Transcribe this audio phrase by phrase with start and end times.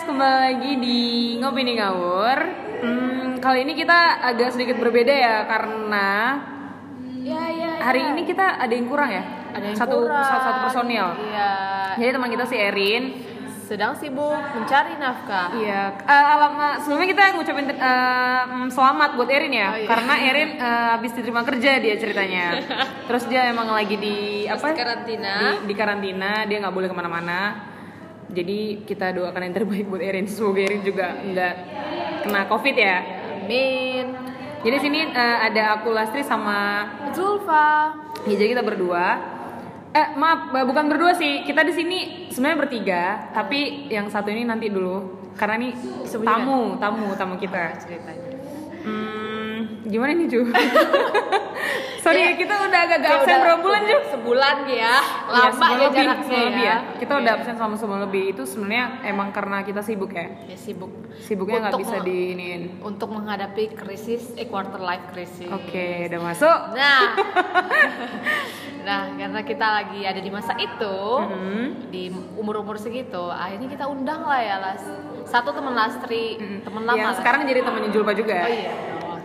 [0.00, 1.00] kembali lagi di
[1.36, 2.38] Ngopi nih Ngawur.
[2.78, 6.10] Hmm, kali ini kita agak sedikit berbeda ya karena
[7.18, 7.82] Ya, ya, ya.
[7.82, 9.20] hari ini kita ada yang kurang ya.
[9.48, 10.22] ada yang satu kurang.
[10.22, 11.06] satu, satu personil.
[11.18, 11.52] Iya.
[11.98, 13.04] Jadi teman kita si Erin.
[13.60, 15.52] Sedang sibuk mencari nafkah.
[15.52, 15.92] Iya.
[15.98, 17.76] eh, alamat sebelumnya kita ngucapin eh,
[18.46, 19.84] mm, selamat buat Erin ya, Oh, iya.
[19.84, 22.46] karena Erin eh, habis diterima kerja dia ceritanya.
[23.10, 24.72] Terus dia emang lagi di apa?
[24.72, 25.34] karantina.
[25.60, 27.40] Di, di karantina, dia nggak boleh ke mana-mana.
[28.28, 30.28] Jadi kita doakan yang terbaik buat Erin.
[30.28, 31.54] Semoga Erin juga nggak
[32.28, 32.96] kena COVID ya.
[33.44, 34.04] Amin.
[34.58, 37.94] Jadi sini eh, ada aku Lastri sama Zulfa.
[38.26, 39.06] ya, jadi kita berdua.
[39.94, 41.46] Eh maaf, eh, bukan berdua sih.
[41.46, 43.02] Kita di sini sebenarnya bertiga,
[43.32, 45.16] tapi yang satu ini nanti dulu.
[45.38, 45.70] Karena
[46.02, 46.42] Sembunyikan.
[46.42, 47.78] tamu, tamu, tamu kita.
[47.78, 48.26] Ceritanya.
[48.82, 49.27] Hmm,
[49.84, 50.40] gimana nih Ju?
[51.98, 53.96] Sorry ya, Ya, kita udah agak Kayak absen udah berapa bulan Ju?
[54.08, 54.70] Sebulan ya.
[54.70, 54.94] Iya,
[55.28, 56.76] Lama sebulan ya lebih, jaraknya lebih ya.
[56.96, 58.22] Kita udah absen selama sebulan lebih.
[58.32, 60.26] Itu sebenarnya emang karena kita sibuk ya.
[60.46, 60.90] Ya sibuk.
[61.20, 62.60] Sibuknya nggak bisa diinin.
[62.80, 65.50] Untuk menghadapi krisis eh quarter life crisis.
[65.50, 66.58] Oke, udah masuk.
[66.72, 67.00] Nah,
[68.88, 71.92] nah karena kita lagi ada di masa itu, Mhm.
[71.92, 72.08] di
[72.38, 74.82] umur-umur segitu, akhirnya kita undang lah ya las.
[75.28, 76.96] Satu teman Lastri, teman lama.
[76.96, 78.48] Yang sekarang jadi temennya Julpa juga.
[78.48, 78.72] Oh iya.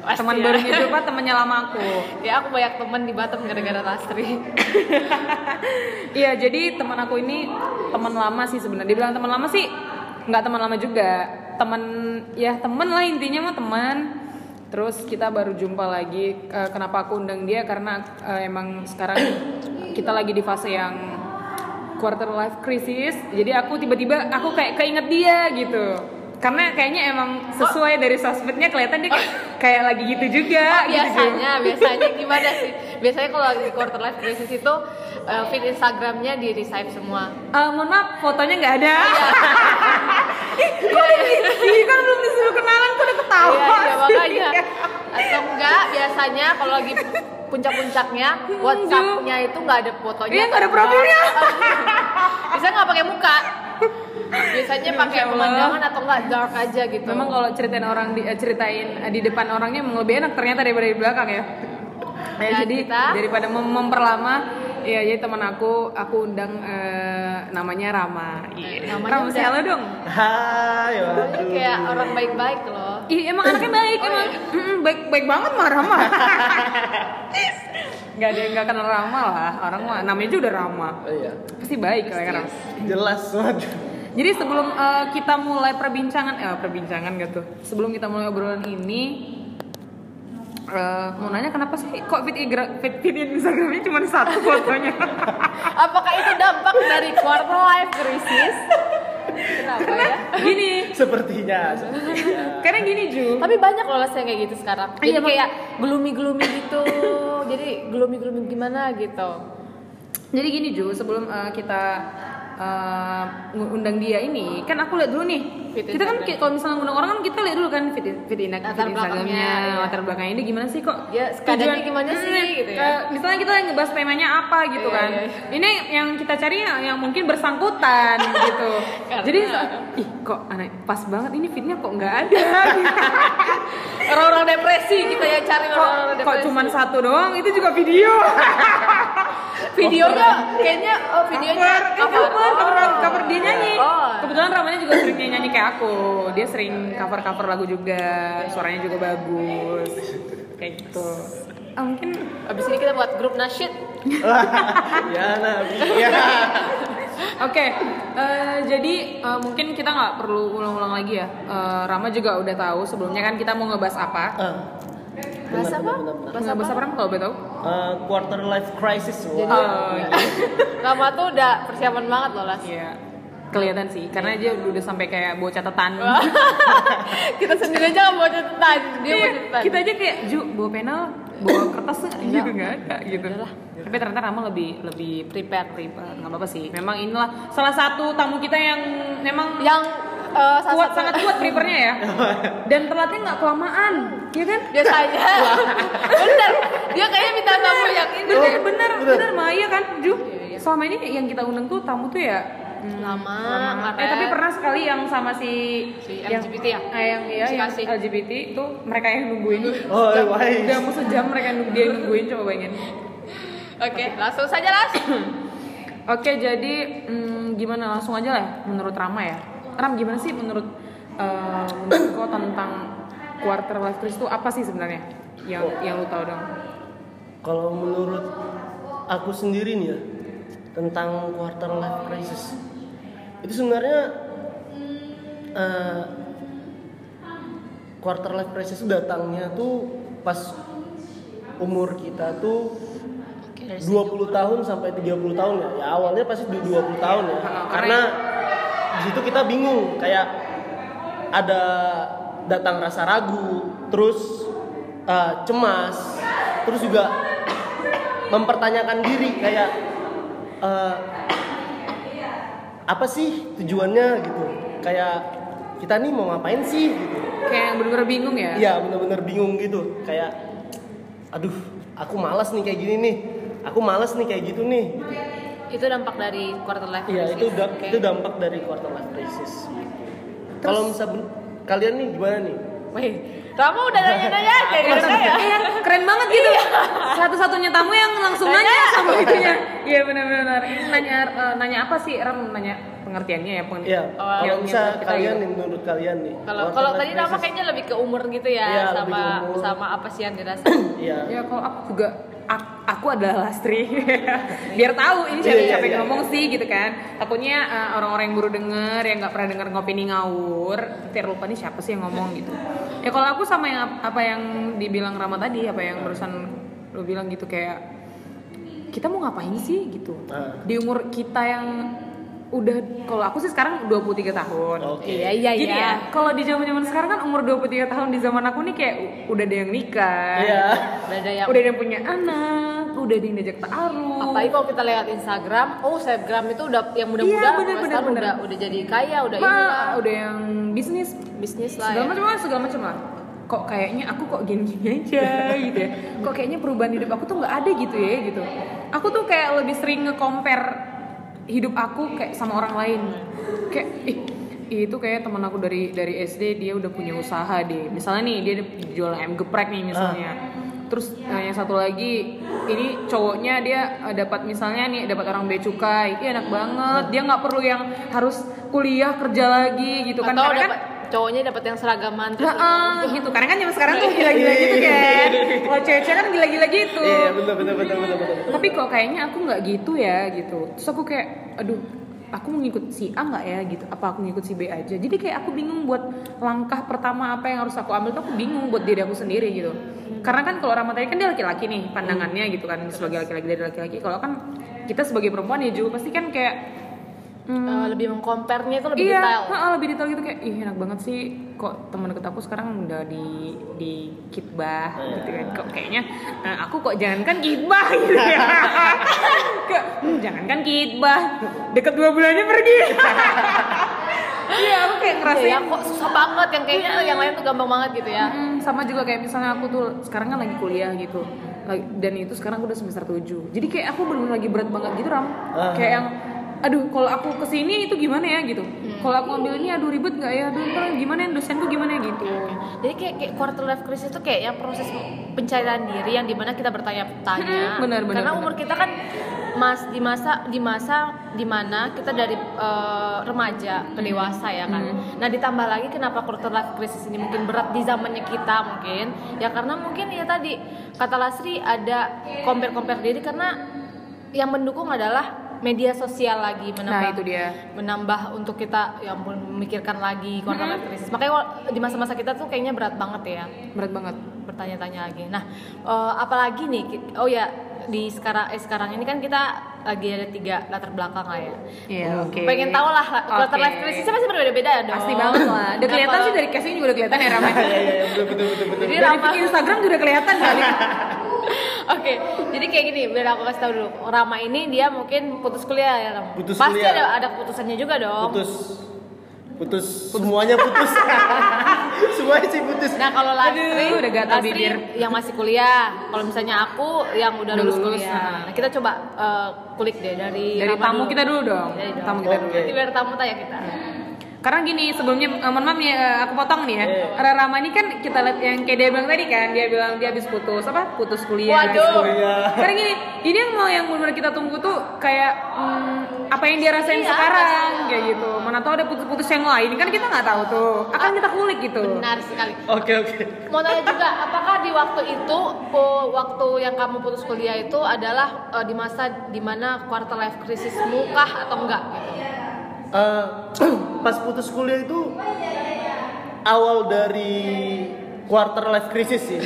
[0.04, 0.44] Pasti Teman ya.
[0.44, 1.80] barunya Julpa temennya lama aku.
[2.28, 4.28] Ya aku banyak teman di Batam gara-gara Lastri.
[6.14, 7.50] Iya, jadi teman aku ini
[7.90, 8.86] teman lama sih sebenarnya.
[8.86, 9.66] Dibilang teman lama sih
[10.30, 11.26] nggak teman lama juga.
[11.58, 11.82] Teman
[12.36, 13.98] ya teman lah intinya mah teman.
[14.70, 16.38] Terus kita baru jumpa lagi.
[16.38, 17.66] Eh, Kenapa aku undang dia?
[17.66, 19.18] Karena eh, emang sekarang
[19.98, 20.94] kita lagi di fase yang
[21.98, 23.16] quarter life crisis.
[23.34, 25.86] Jadi aku tiba-tiba aku kayak keinget dia gitu.
[26.44, 29.32] Karena kayaknya emang sesuai dari sosmednya kelihatan dia kayak,
[29.64, 30.84] kayak lagi gitu juga.
[30.84, 31.00] gitu, Ju.
[31.00, 32.72] biasanya, biasanya gimana sih?
[33.00, 34.74] Biasanya kalau lagi quarter life crisis itu
[35.24, 37.32] eh, feed Instagramnya di resave semua.
[37.32, 38.96] Eh, mohon maaf, fotonya nggak ada.
[40.60, 41.52] Ih, kok Iya, ini?
[41.64, 44.50] Ih, kan belum disuruh kenalan, kok udah ketawa Iya, iya makanya.
[45.14, 46.94] Atau enggak biasanya kalau lagi
[47.54, 48.30] puncak-puncaknya
[48.66, 50.34] WhatsApp-nya itu nggak ada fotonya.
[50.34, 51.20] Iya, nggak ada profilnya.
[52.58, 53.36] Bisa nggak pakai muka?
[54.34, 57.06] Biasanya pakai pemandangan atau enggak dark aja gitu.
[57.06, 60.66] Memang kalau ceritain orang di, eh, ceritain eh, di depan orangnya emang lebih enak ternyata
[60.66, 61.44] daripada di belakang ya.
[62.44, 64.36] Ya, Dan jadi kita- daripada mem- memperlama,
[64.84, 68.52] ya jadi teman aku aku undang eh, namanya Rama.
[68.52, 68.92] Iya.
[68.92, 69.84] Namanya Rama udah- say halo dong.
[70.04, 71.48] Hai, Ini waduh.
[71.50, 72.98] kayak orang baik-baik loh.
[73.06, 74.40] Ih, emang anaknya baik, Oh, emang iya.
[74.50, 75.98] Mm-mm, baik baik banget mah Rama.
[78.14, 80.90] Gak ada yang gak kenal Rama lah, orang mah namanya juga udah Rama.
[81.02, 81.32] Oh, iya.
[81.58, 82.50] Pasti baik lah Rama.
[82.84, 83.72] Jelas waduh.
[84.14, 87.42] Jadi sebelum eh, kita mulai perbincangan, eh perbincangan gitu.
[87.64, 89.33] Sebelum kita mulai obrolan ini,
[90.74, 94.94] eh, mau nanya kenapa sih kok feed, igra- feed, feed Instagramnya cuma satu fotonya?
[95.84, 98.56] Apakah itu dampak dari quarter life crisis?
[99.34, 100.16] Kenapa ya?
[100.40, 101.74] gini, Sepertinya.
[101.74, 102.42] sepertinya.
[102.62, 103.28] karena gini Ju.
[103.40, 104.90] Tapi banyak loh yang kayak gitu sekarang.
[104.98, 106.84] Jadi Iya, kayak gloomy-gloomy gitu.
[107.50, 109.30] Jadi gloomy-gloomy gimana gitu.
[110.34, 111.82] Jadi gini Ju, sebelum eh, kita
[112.58, 113.24] eh,
[113.54, 115.44] ngundang dia ini, kan aku lihat dulu nih.
[115.74, 118.22] Feed kita kan kalau misalnya ngundang orang kan kita lihat dulu kan feed, feed, in-
[118.30, 119.74] feed Latar Instagramnya, belakangnya, iya.
[119.80, 120.98] latar belakangnya ini gimana sih kok?
[121.10, 122.90] Ya, sekadanya gimana sih, Hmm, gitu ya.
[123.10, 125.10] misalnya kita ngebahas temanya apa gitu Iya, kan.
[125.10, 128.18] iya, Ini yang kita cari yang, yang mungkin bersangkutan
[128.48, 128.72] gitu.
[129.08, 129.40] Karena- Jadi
[129.98, 132.42] ih kok aneh pas banget ini feednya kok nggak ada.
[134.14, 136.46] Orang-orang depresi kita ya cari kok orang-orang kok depresi.
[136.46, 138.14] cuman satu doang itu juga video.
[139.74, 143.74] videonya kayaknya oh videonya cover, cover, cover, cover dia nyanyi.
[143.76, 144.12] Oh.
[144.20, 145.94] Kebetulan Ramanya juga sering nyanyi kayak aku.
[146.36, 149.92] Dia sering cover cover lagu juga, suaranya juga bagus.
[150.60, 151.08] Kayak gitu.
[151.74, 152.14] Ah, mungkin
[152.46, 153.72] Abis ini kita buat grup nasyid.
[155.16, 155.76] ya nabi.
[155.98, 156.12] Ya.
[157.42, 157.66] Oke,
[158.14, 158.94] eh, jadi
[159.24, 161.28] eh, mungkin kita nggak perlu ulang-ulang lagi ya.
[161.28, 164.26] Eh, Rama juga udah tahu sebelumnya kan kita mau ngebahas apa.
[164.38, 164.58] Ah,
[165.54, 165.92] Bahas apa?
[165.94, 166.32] benar, benar.
[166.34, 167.34] Bahas Ngebahas apa Ram kalau boleh tahu?
[167.64, 169.18] Eh, quarter life crisis.
[169.30, 169.54] Jadi Wah.
[169.54, 170.10] Oh, iya.
[170.82, 172.64] Rama tuh udah persiapan banget loh Las.
[172.66, 172.90] Iya.
[173.54, 175.92] Kelihatan sih, karena dia udah sampai kayak bawa catatan.
[177.40, 179.62] kita sendiri aja nggak bawa catatan, dia bawa Iya, catatan.
[179.62, 180.96] kita aja kayak Ju bawa pena,
[181.40, 183.26] bawa kertas gitu nggak ada gitu.
[183.30, 183.52] Lah.
[183.76, 185.70] Tapi ternyata Rama lebih lebih prepare.
[185.70, 186.70] prepare, nggak apa-apa sih.
[186.70, 188.80] Memang inilah salah satu tamu kita yang
[189.22, 189.82] memang Yang
[190.32, 191.94] eh, kuat satu- sangat kuat prepare-nya ya.
[192.72, 193.94] Dan telatnya nggak kelamaan,
[194.32, 194.62] ya kan?
[194.72, 195.22] biasanya.
[196.24, 196.52] Bener,
[196.92, 198.62] dia kayaknya minta tamu yang ini Bener, deh.
[198.64, 200.14] bener, bener, Maya kan, Ju.
[200.16, 200.58] Iya, iya.
[200.58, 202.40] Selama ini yang kita undang tuh tamu tuh ya
[202.84, 203.90] hmm, Lama, lama.
[203.96, 205.52] Eh tapi pernah sekali yang sama si,
[206.00, 206.80] Si yang, LGBT ya?
[206.92, 207.84] eh, yang iya Si yang Kasih.
[207.90, 209.62] LGBT itu mereka yang nungguin.
[209.88, 210.62] Oh, Udah- wais.
[210.62, 212.74] Udah mau sejam mereka yang nunggu- dia yang nungguin coba bayangin.
[213.76, 214.94] Oke, langsung saja Las.
[216.06, 216.74] Oke, jadi
[217.06, 219.38] hmm, gimana langsung aja lah menurut Rama ya.
[219.74, 220.68] Ram gimana sih menurut
[221.14, 222.72] eh, menurut kau tentang
[223.40, 225.02] quarter life crisis itu apa sih sebenarnya
[225.44, 226.42] yang yang lu tahu dong
[227.40, 228.24] Kalau menurut
[229.06, 229.98] aku sendiri nih ya
[230.74, 232.56] tentang quarter life crisis
[233.44, 234.00] itu sebenarnya
[235.54, 236.04] eh,
[238.00, 239.88] quarter life crisis itu datangnya tuh
[240.24, 240.40] pas
[241.60, 242.76] umur kita tuh
[243.52, 245.70] Oke, dari 20 tahun sampai 30 tahun ya.
[245.80, 247.40] Ya awalnya pasti di 20 tahun ya.
[247.72, 248.00] Karena
[248.94, 250.26] di situ kita bingung kayak
[251.32, 251.62] ada
[252.48, 254.48] datang rasa ragu, terus
[255.08, 255.96] eh, cemas,
[256.68, 257.12] terus juga
[258.32, 259.70] mempertanyakan diri kayak
[260.64, 260.96] eh,
[262.84, 264.44] apa sih tujuannya gitu.
[264.80, 265.16] Kayak
[265.78, 267.18] kita nih mau ngapain sih gitu.
[267.44, 270.32] kayak bener-bener bingung ya Iya bener-bener bingung gitu kayak
[271.28, 271.52] aduh
[271.94, 273.16] aku malas nih kayak gini nih
[273.64, 274.96] aku malas nih kayak gitu nih
[275.68, 277.36] itu dampak dari quarter life iya crisis.
[277.36, 277.86] itu da- Oke.
[277.90, 279.52] itu dampak dari quarter life crisis
[280.62, 281.28] kalau misal ben-
[281.64, 282.58] kalian nih gimana nih
[282.94, 283.14] Wih,
[283.54, 285.32] kamu udah nanya-nanya aja dari saya.
[285.36, 286.50] Iya, keren banget gitu
[287.16, 289.54] satu-satunya tamu yang langsung nanya sama itunya
[289.84, 294.26] iya benar-benar Ini nanya eh, nanya apa sih Ram nanya pengertiannya ya pengertian Iya, Oh,
[294.26, 295.42] kalau yang bisa kalian gitu.
[295.42, 296.34] nih menurut kalian nih.
[296.44, 297.42] Kalau kalau tadi nama crisis.
[297.42, 299.58] kayaknya lebih ke umur gitu ya, Iya, lebih sama umur.
[299.60, 300.82] sama apa sih yang dirasain.
[300.98, 301.18] Iya.
[301.30, 302.08] Ya kalau aku juga
[302.84, 303.88] aku adalah lastri.
[304.78, 306.02] Biar tahu ini siapa Iya, siapa iya, yang iya.
[306.04, 306.90] ngomong sih gitu kan.
[307.18, 310.80] Takutnya uh, orang-orang yang baru denger yang nggak pernah denger ngopini ngawur
[311.10, 312.52] ntar lupa nih siapa sih yang ngomong gitu.
[313.04, 314.42] Ya kalau aku sama yang ap- apa yang
[314.78, 316.32] dibilang Rama tadi apa yang barusan
[316.94, 317.80] lo bilang gitu kayak
[318.94, 319.90] kita mau ngapain sih?
[319.90, 320.14] gitu.
[320.30, 320.62] Ah.
[320.62, 321.66] di umur kita yang
[322.54, 325.10] udah kalau aku sih sekarang 23 tahun Oke.
[325.10, 325.90] Iya iya jadi iya.
[325.98, 328.96] ya kalau di zaman-zaman sekarang kan umur 23 tahun di zaman aku nih kayak
[329.26, 330.64] udah ada yang nikah Iya.
[331.04, 334.66] Udah ada yang udah ada yang punya anak udah ada yang diajak taruh apalagi kalau
[334.66, 338.22] kita lihat Instagram, oh selebgram itu udah yang muda-muda Iya, bener, bener, bener, bener.
[338.22, 340.38] udah udah jadi kaya, udah Ma, inilah udah yang
[340.72, 341.90] bisnis bisnis lah.
[341.90, 342.08] segala Ya.
[342.08, 342.96] macam lah segala macam lah
[343.44, 345.26] kok kayaknya aku kok gini-gini aja
[345.68, 345.90] gitu ya
[346.22, 348.42] kok kayaknya perubahan hidup aku tuh nggak ada gitu ya gitu
[348.90, 350.93] aku tuh kayak lebih sering nge-compare
[351.48, 353.02] hidup aku kayak sama orang lain.
[353.70, 354.18] Kayak ih
[354.74, 358.54] itu kayak teman aku dari dari SD dia udah punya usaha deh misalnya nih dia
[358.96, 360.32] jual ayam geprek nih misalnya.
[360.90, 365.62] Terus eh, yang satu lagi ini cowoknya dia eh, dapat misalnya nih dapat orang bea
[365.62, 367.04] cukai enak banget.
[367.14, 368.42] Dia nggak perlu yang harus
[368.74, 370.34] kuliah kerja lagi gitu kan.
[370.34, 372.50] Atau Karena kan cowoknya dapat yang seragaman terus
[373.14, 373.30] gitu.
[373.30, 375.30] Karena kan zaman sekarang tuh gila-gila gitu kan
[375.62, 377.04] kalau cewek-cewek kan gila-gila gitu.
[377.06, 378.36] Iya, betul betul betul betul betul.
[378.50, 380.60] tapi kok kayaknya aku nggak gitu ya gitu.
[380.74, 381.28] Terus aku kayak
[381.62, 381.78] aduh
[382.34, 383.60] aku mau ngikut si A nggak ya?
[383.70, 383.84] Gitu.
[383.94, 384.96] Apa aku ngikut si B aja?
[384.98, 386.02] Jadi kayak aku bingung buat
[386.42, 389.70] langkah pertama apa yang harus aku ambil tuh aku bingung buat diri aku sendiri gitu.
[390.26, 393.62] Karena kan kalau Rama tadi kan dia laki-laki nih pandangannya gitu kan sebagai laki-laki dari
[393.62, 393.98] laki-laki.
[394.02, 394.56] Kalau kan
[394.90, 396.83] kita sebagai perempuan ya juga pasti kan kayak
[397.44, 399.42] hmm, Eh, lebih mengcompare-nya itu lebih iya, detail.
[399.48, 401.20] heeh, lebih detail gitu kayak ih enak banget sih
[401.54, 403.28] kok teman deket aku sekarang udah di
[403.76, 403.94] di
[404.30, 405.46] kitbah gitu kan.
[405.54, 406.02] Kok kayaknya
[406.42, 408.40] eh, aku kok jangankan kitbah gitu ya.
[409.64, 411.20] Kayak, "Hmm, jangankan kitbah
[411.72, 412.78] deket dua bulannya pergi.
[414.44, 417.66] Iya aku kayak Iya, ngerasain ya, kok susah banget yang kayaknya yang lain tuh gampang
[417.66, 418.26] banget gitu ya.
[418.30, 421.26] Mm, sama juga kayak misalnya aku tuh sekarang kan lagi kuliah gitu.
[421.98, 425.10] Dan itu sekarang aku udah semester 7 jadi kayak aku benar lagi berat banget gitu
[425.10, 425.26] ram.
[425.56, 425.72] Ah.
[425.74, 426.06] kayak yang
[426.64, 428.40] aduh kalau aku ke sini itu gimana ya?
[428.48, 428.64] Gitu.
[429.04, 430.44] Kalau aku ambil ini aduh ribet nggak ya?
[430.48, 431.30] Aduh ntar gimana ya?
[431.36, 432.02] Dosenku gimana ya?
[432.08, 432.26] Gitu.
[432.80, 434.88] Jadi kayak, kayak quarter life crisis itu kayak yang proses
[435.36, 437.78] pencarian diri yang di mana kita bertanya-tanya.
[437.78, 438.42] Hmm, benar, benar, Karena benar.
[438.42, 438.90] umur kita kan
[439.54, 444.82] mas di masa di masa di mana kita dari eh, remaja ke dewasa ya kan.
[444.88, 445.20] Hmm.
[445.20, 449.06] Nah ditambah lagi kenapa quarter life crisis ini mungkin berat di zamannya kita mungkin?
[449.38, 450.58] Ya karena mungkin ya tadi
[450.96, 453.52] kata Lasri ada compare-compare diri karena
[454.34, 457.46] yang mendukung adalah media sosial lagi menambah Nah, itu dia.
[457.74, 461.08] menambah untuk kita ya ampun memikirkan lagi quarter life crisis.
[461.08, 461.32] Makanya
[461.72, 465.24] di masa-masa kita tuh kayaknya berat banget ya berat banget bertanya-tanya lagi.
[465.32, 465.44] Nah,
[465.88, 466.84] eh, apalagi nih?
[467.16, 467.48] Oh ya
[467.86, 469.42] di sekarang eh, sekarang ini kan kita
[469.84, 471.56] lagi ada tiga latar belakang lah ya.
[471.86, 472.42] Iya, oke.
[472.42, 473.64] Pengen tahu lah quarter Oke.
[473.64, 474.96] life crisis pasti berbeda-beda ya dong.
[474.96, 477.54] pasti banget lah udah kelihatan sih dari casing juga udah kelihatan ya Ram ya?
[477.54, 478.82] Iya iya iya betul betul betul betul.
[478.82, 480.62] Jadi dari Rama- Instagram juga udah kelihatan kali
[481.84, 482.14] Oke,
[482.50, 483.90] jadi kayak gini, biar aku kasih tahu dulu.
[484.08, 486.26] Rama ini dia mungkin putus kuliah ya, Ram.
[486.32, 486.96] Putus Pasti kuliah.
[486.96, 488.32] ada ada keputusannya juga dong.
[488.32, 488.52] Putus
[489.64, 490.92] putus semuanya putus.
[492.18, 492.92] semuanya sih putus.
[492.94, 494.74] Nah kalau Aduh, udah gatal bibir.
[494.94, 496.08] yang masih kuliah.
[496.08, 498.14] Kalau misalnya aku yang udah lulus, lulus, kuliah.
[498.14, 498.40] nah.
[498.46, 501.12] Nah kita coba eh, kulik deh dari dari tamu dulu.
[501.12, 502.06] kita dulu dong Dari dong.
[502.06, 502.44] tamu kita Oke.
[502.44, 503.58] dulu Nanti biar tamu tanya kita.
[504.44, 507.06] Karena gini sebelumnya eh, mohon maaf eh, aku potong nih ya Iya.
[507.16, 510.12] Rara Rama ini kan kita lihat yang kayak dia bilang tadi kan dia bilang dia
[510.12, 512.04] habis putus apa putus kuliah Waduh.
[512.04, 512.52] Kuliah.
[512.54, 516.72] karena gini ini yang mau yang benar kita tunggu tuh kayak hmm, apa yang dia
[516.76, 520.42] rasain Iya, sekarang kayak gitu mana tahu ada putus-putus yang lain kan kita nggak tahu
[520.52, 523.24] tuh akan kita kulik gitu benar sekali Oke oke.
[523.48, 525.40] mau tanya juga apakah di waktu itu
[525.72, 530.36] oh, waktu yang kamu putus kuliah itu adalah eh, di masa di mana quarter life
[530.44, 532.33] crisismu kah atau enggak gitu?
[532.94, 533.26] Eh,
[534.06, 535.18] pas putus kuliah itu
[536.46, 537.34] awal dari
[538.30, 539.42] quarter life crisis sih.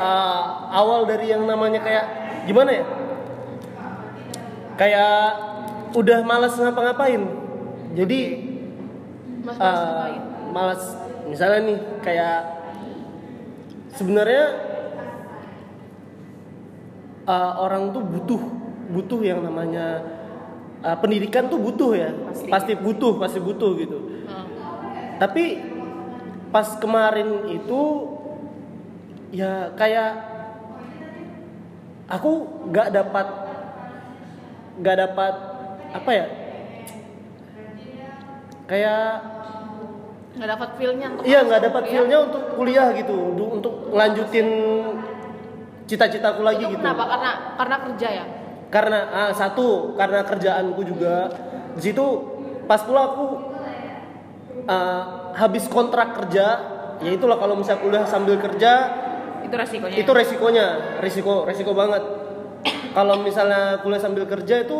[0.00, 2.06] Eh, awal dari yang namanya kayak
[2.48, 2.84] gimana ya?
[4.80, 5.20] Kayak
[5.92, 7.20] udah malas ngapa-ngapain.
[7.92, 8.20] Jadi
[9.44, 10.22] mas mas eh, ngapain?
[10.56, 10.82] malas
[11.28, 12.40] misalnya nih kayak
[14.00, 14.44] sebenarnya
[17.28, 18.42] eh, orang tuh butuh
[18.96, 20.19] butuh yang namanya
[20.80, 22.10] eh, pendidikan tuh butuh ya.
[22.12, 22.48] Pasti.
[22.48, 23.98] pasti butuh pasti butuh gitu.
[24.26, 24.46] Hmm.
[25.20, 25.60] tapi
[26.50, 27.80] pas kemarin itu
[29.30, 30.10] ya kayak
[32.10, 32.30] aku
[32.72, 33.26] nggak dapat
[34.80, 35.34] nggak dapat
[35.90, 36.26] apa ya?
[38.70, 39.02] Kayak
[40.30, 44.48] nggak dapat feelnya untuk iya nggak dapat feelnya untuk kuliah gitu untuk lanjutin
[45.90, 46.80] cita-citaku lagi itu gitu.
[46.80, 47.02] kenapa?
[47.10, 48.24] Karena karena kerja ya
[48.70, 51.28] karena ah, satu karena kerjaanku juga.
[51.74, 52.06] Di situ
[52.70, 53.26] pas pula aku
[54.70, 56.46] ah, habis kontrak kerja
[57.02, 58.72] ya itulah kalau misalnya kuliah sambil kerja
[59.42, 59.96] itu resikonya.
[59.98, 60.66] itu resikonya.
[61.02, 62.02] Resiko resiko banget.
[62.94, 64.78] Kalau misalnya kuliah sambil kerja itu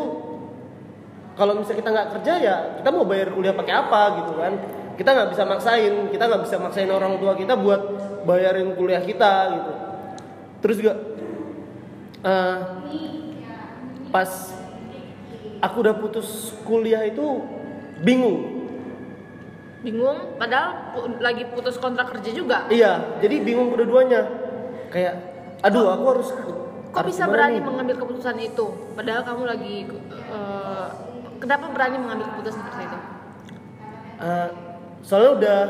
[1.34, 4.54] kalau misalnya kita nggak kerja ya kita mau bayar kuliah pakai apa gitu kan.
[4.94, 7.82] Kita nggak bisa maksain kita nggak bisa maksain orang tua kita buat
[8.22, 9.72] bayarin kuliah kita gitu.
[10.60, 10.94] Terus juga
[12.20, 12.56] eh,
[14.10, 14.30] pas
[15.62, 17.22] aku udah putus kuliah itu
[18.02, 18.60] bingung.
[19.80, 22.68] Bingung padahal pu- lagi putus kontrak kerja juga?
[22.68, 24.28] Iya jadi bingung kedua-duanya.
[24.92, 25.14] Kayak
[25.64, 26.58] aduh aku harus kok
[26.90, 27.64] harus bisa berani nih?
[27.64, 28.66] mengambil keputusan itu?
[28.98, 29.74] Padahal kamu lagi
[30.10, 30.88] eh,
[31.38, 32.98] kenapa berani mengambil keputusan seperti itu?
[34.20, 34.48] Eh,
[35.00, 35.60] soalnya udah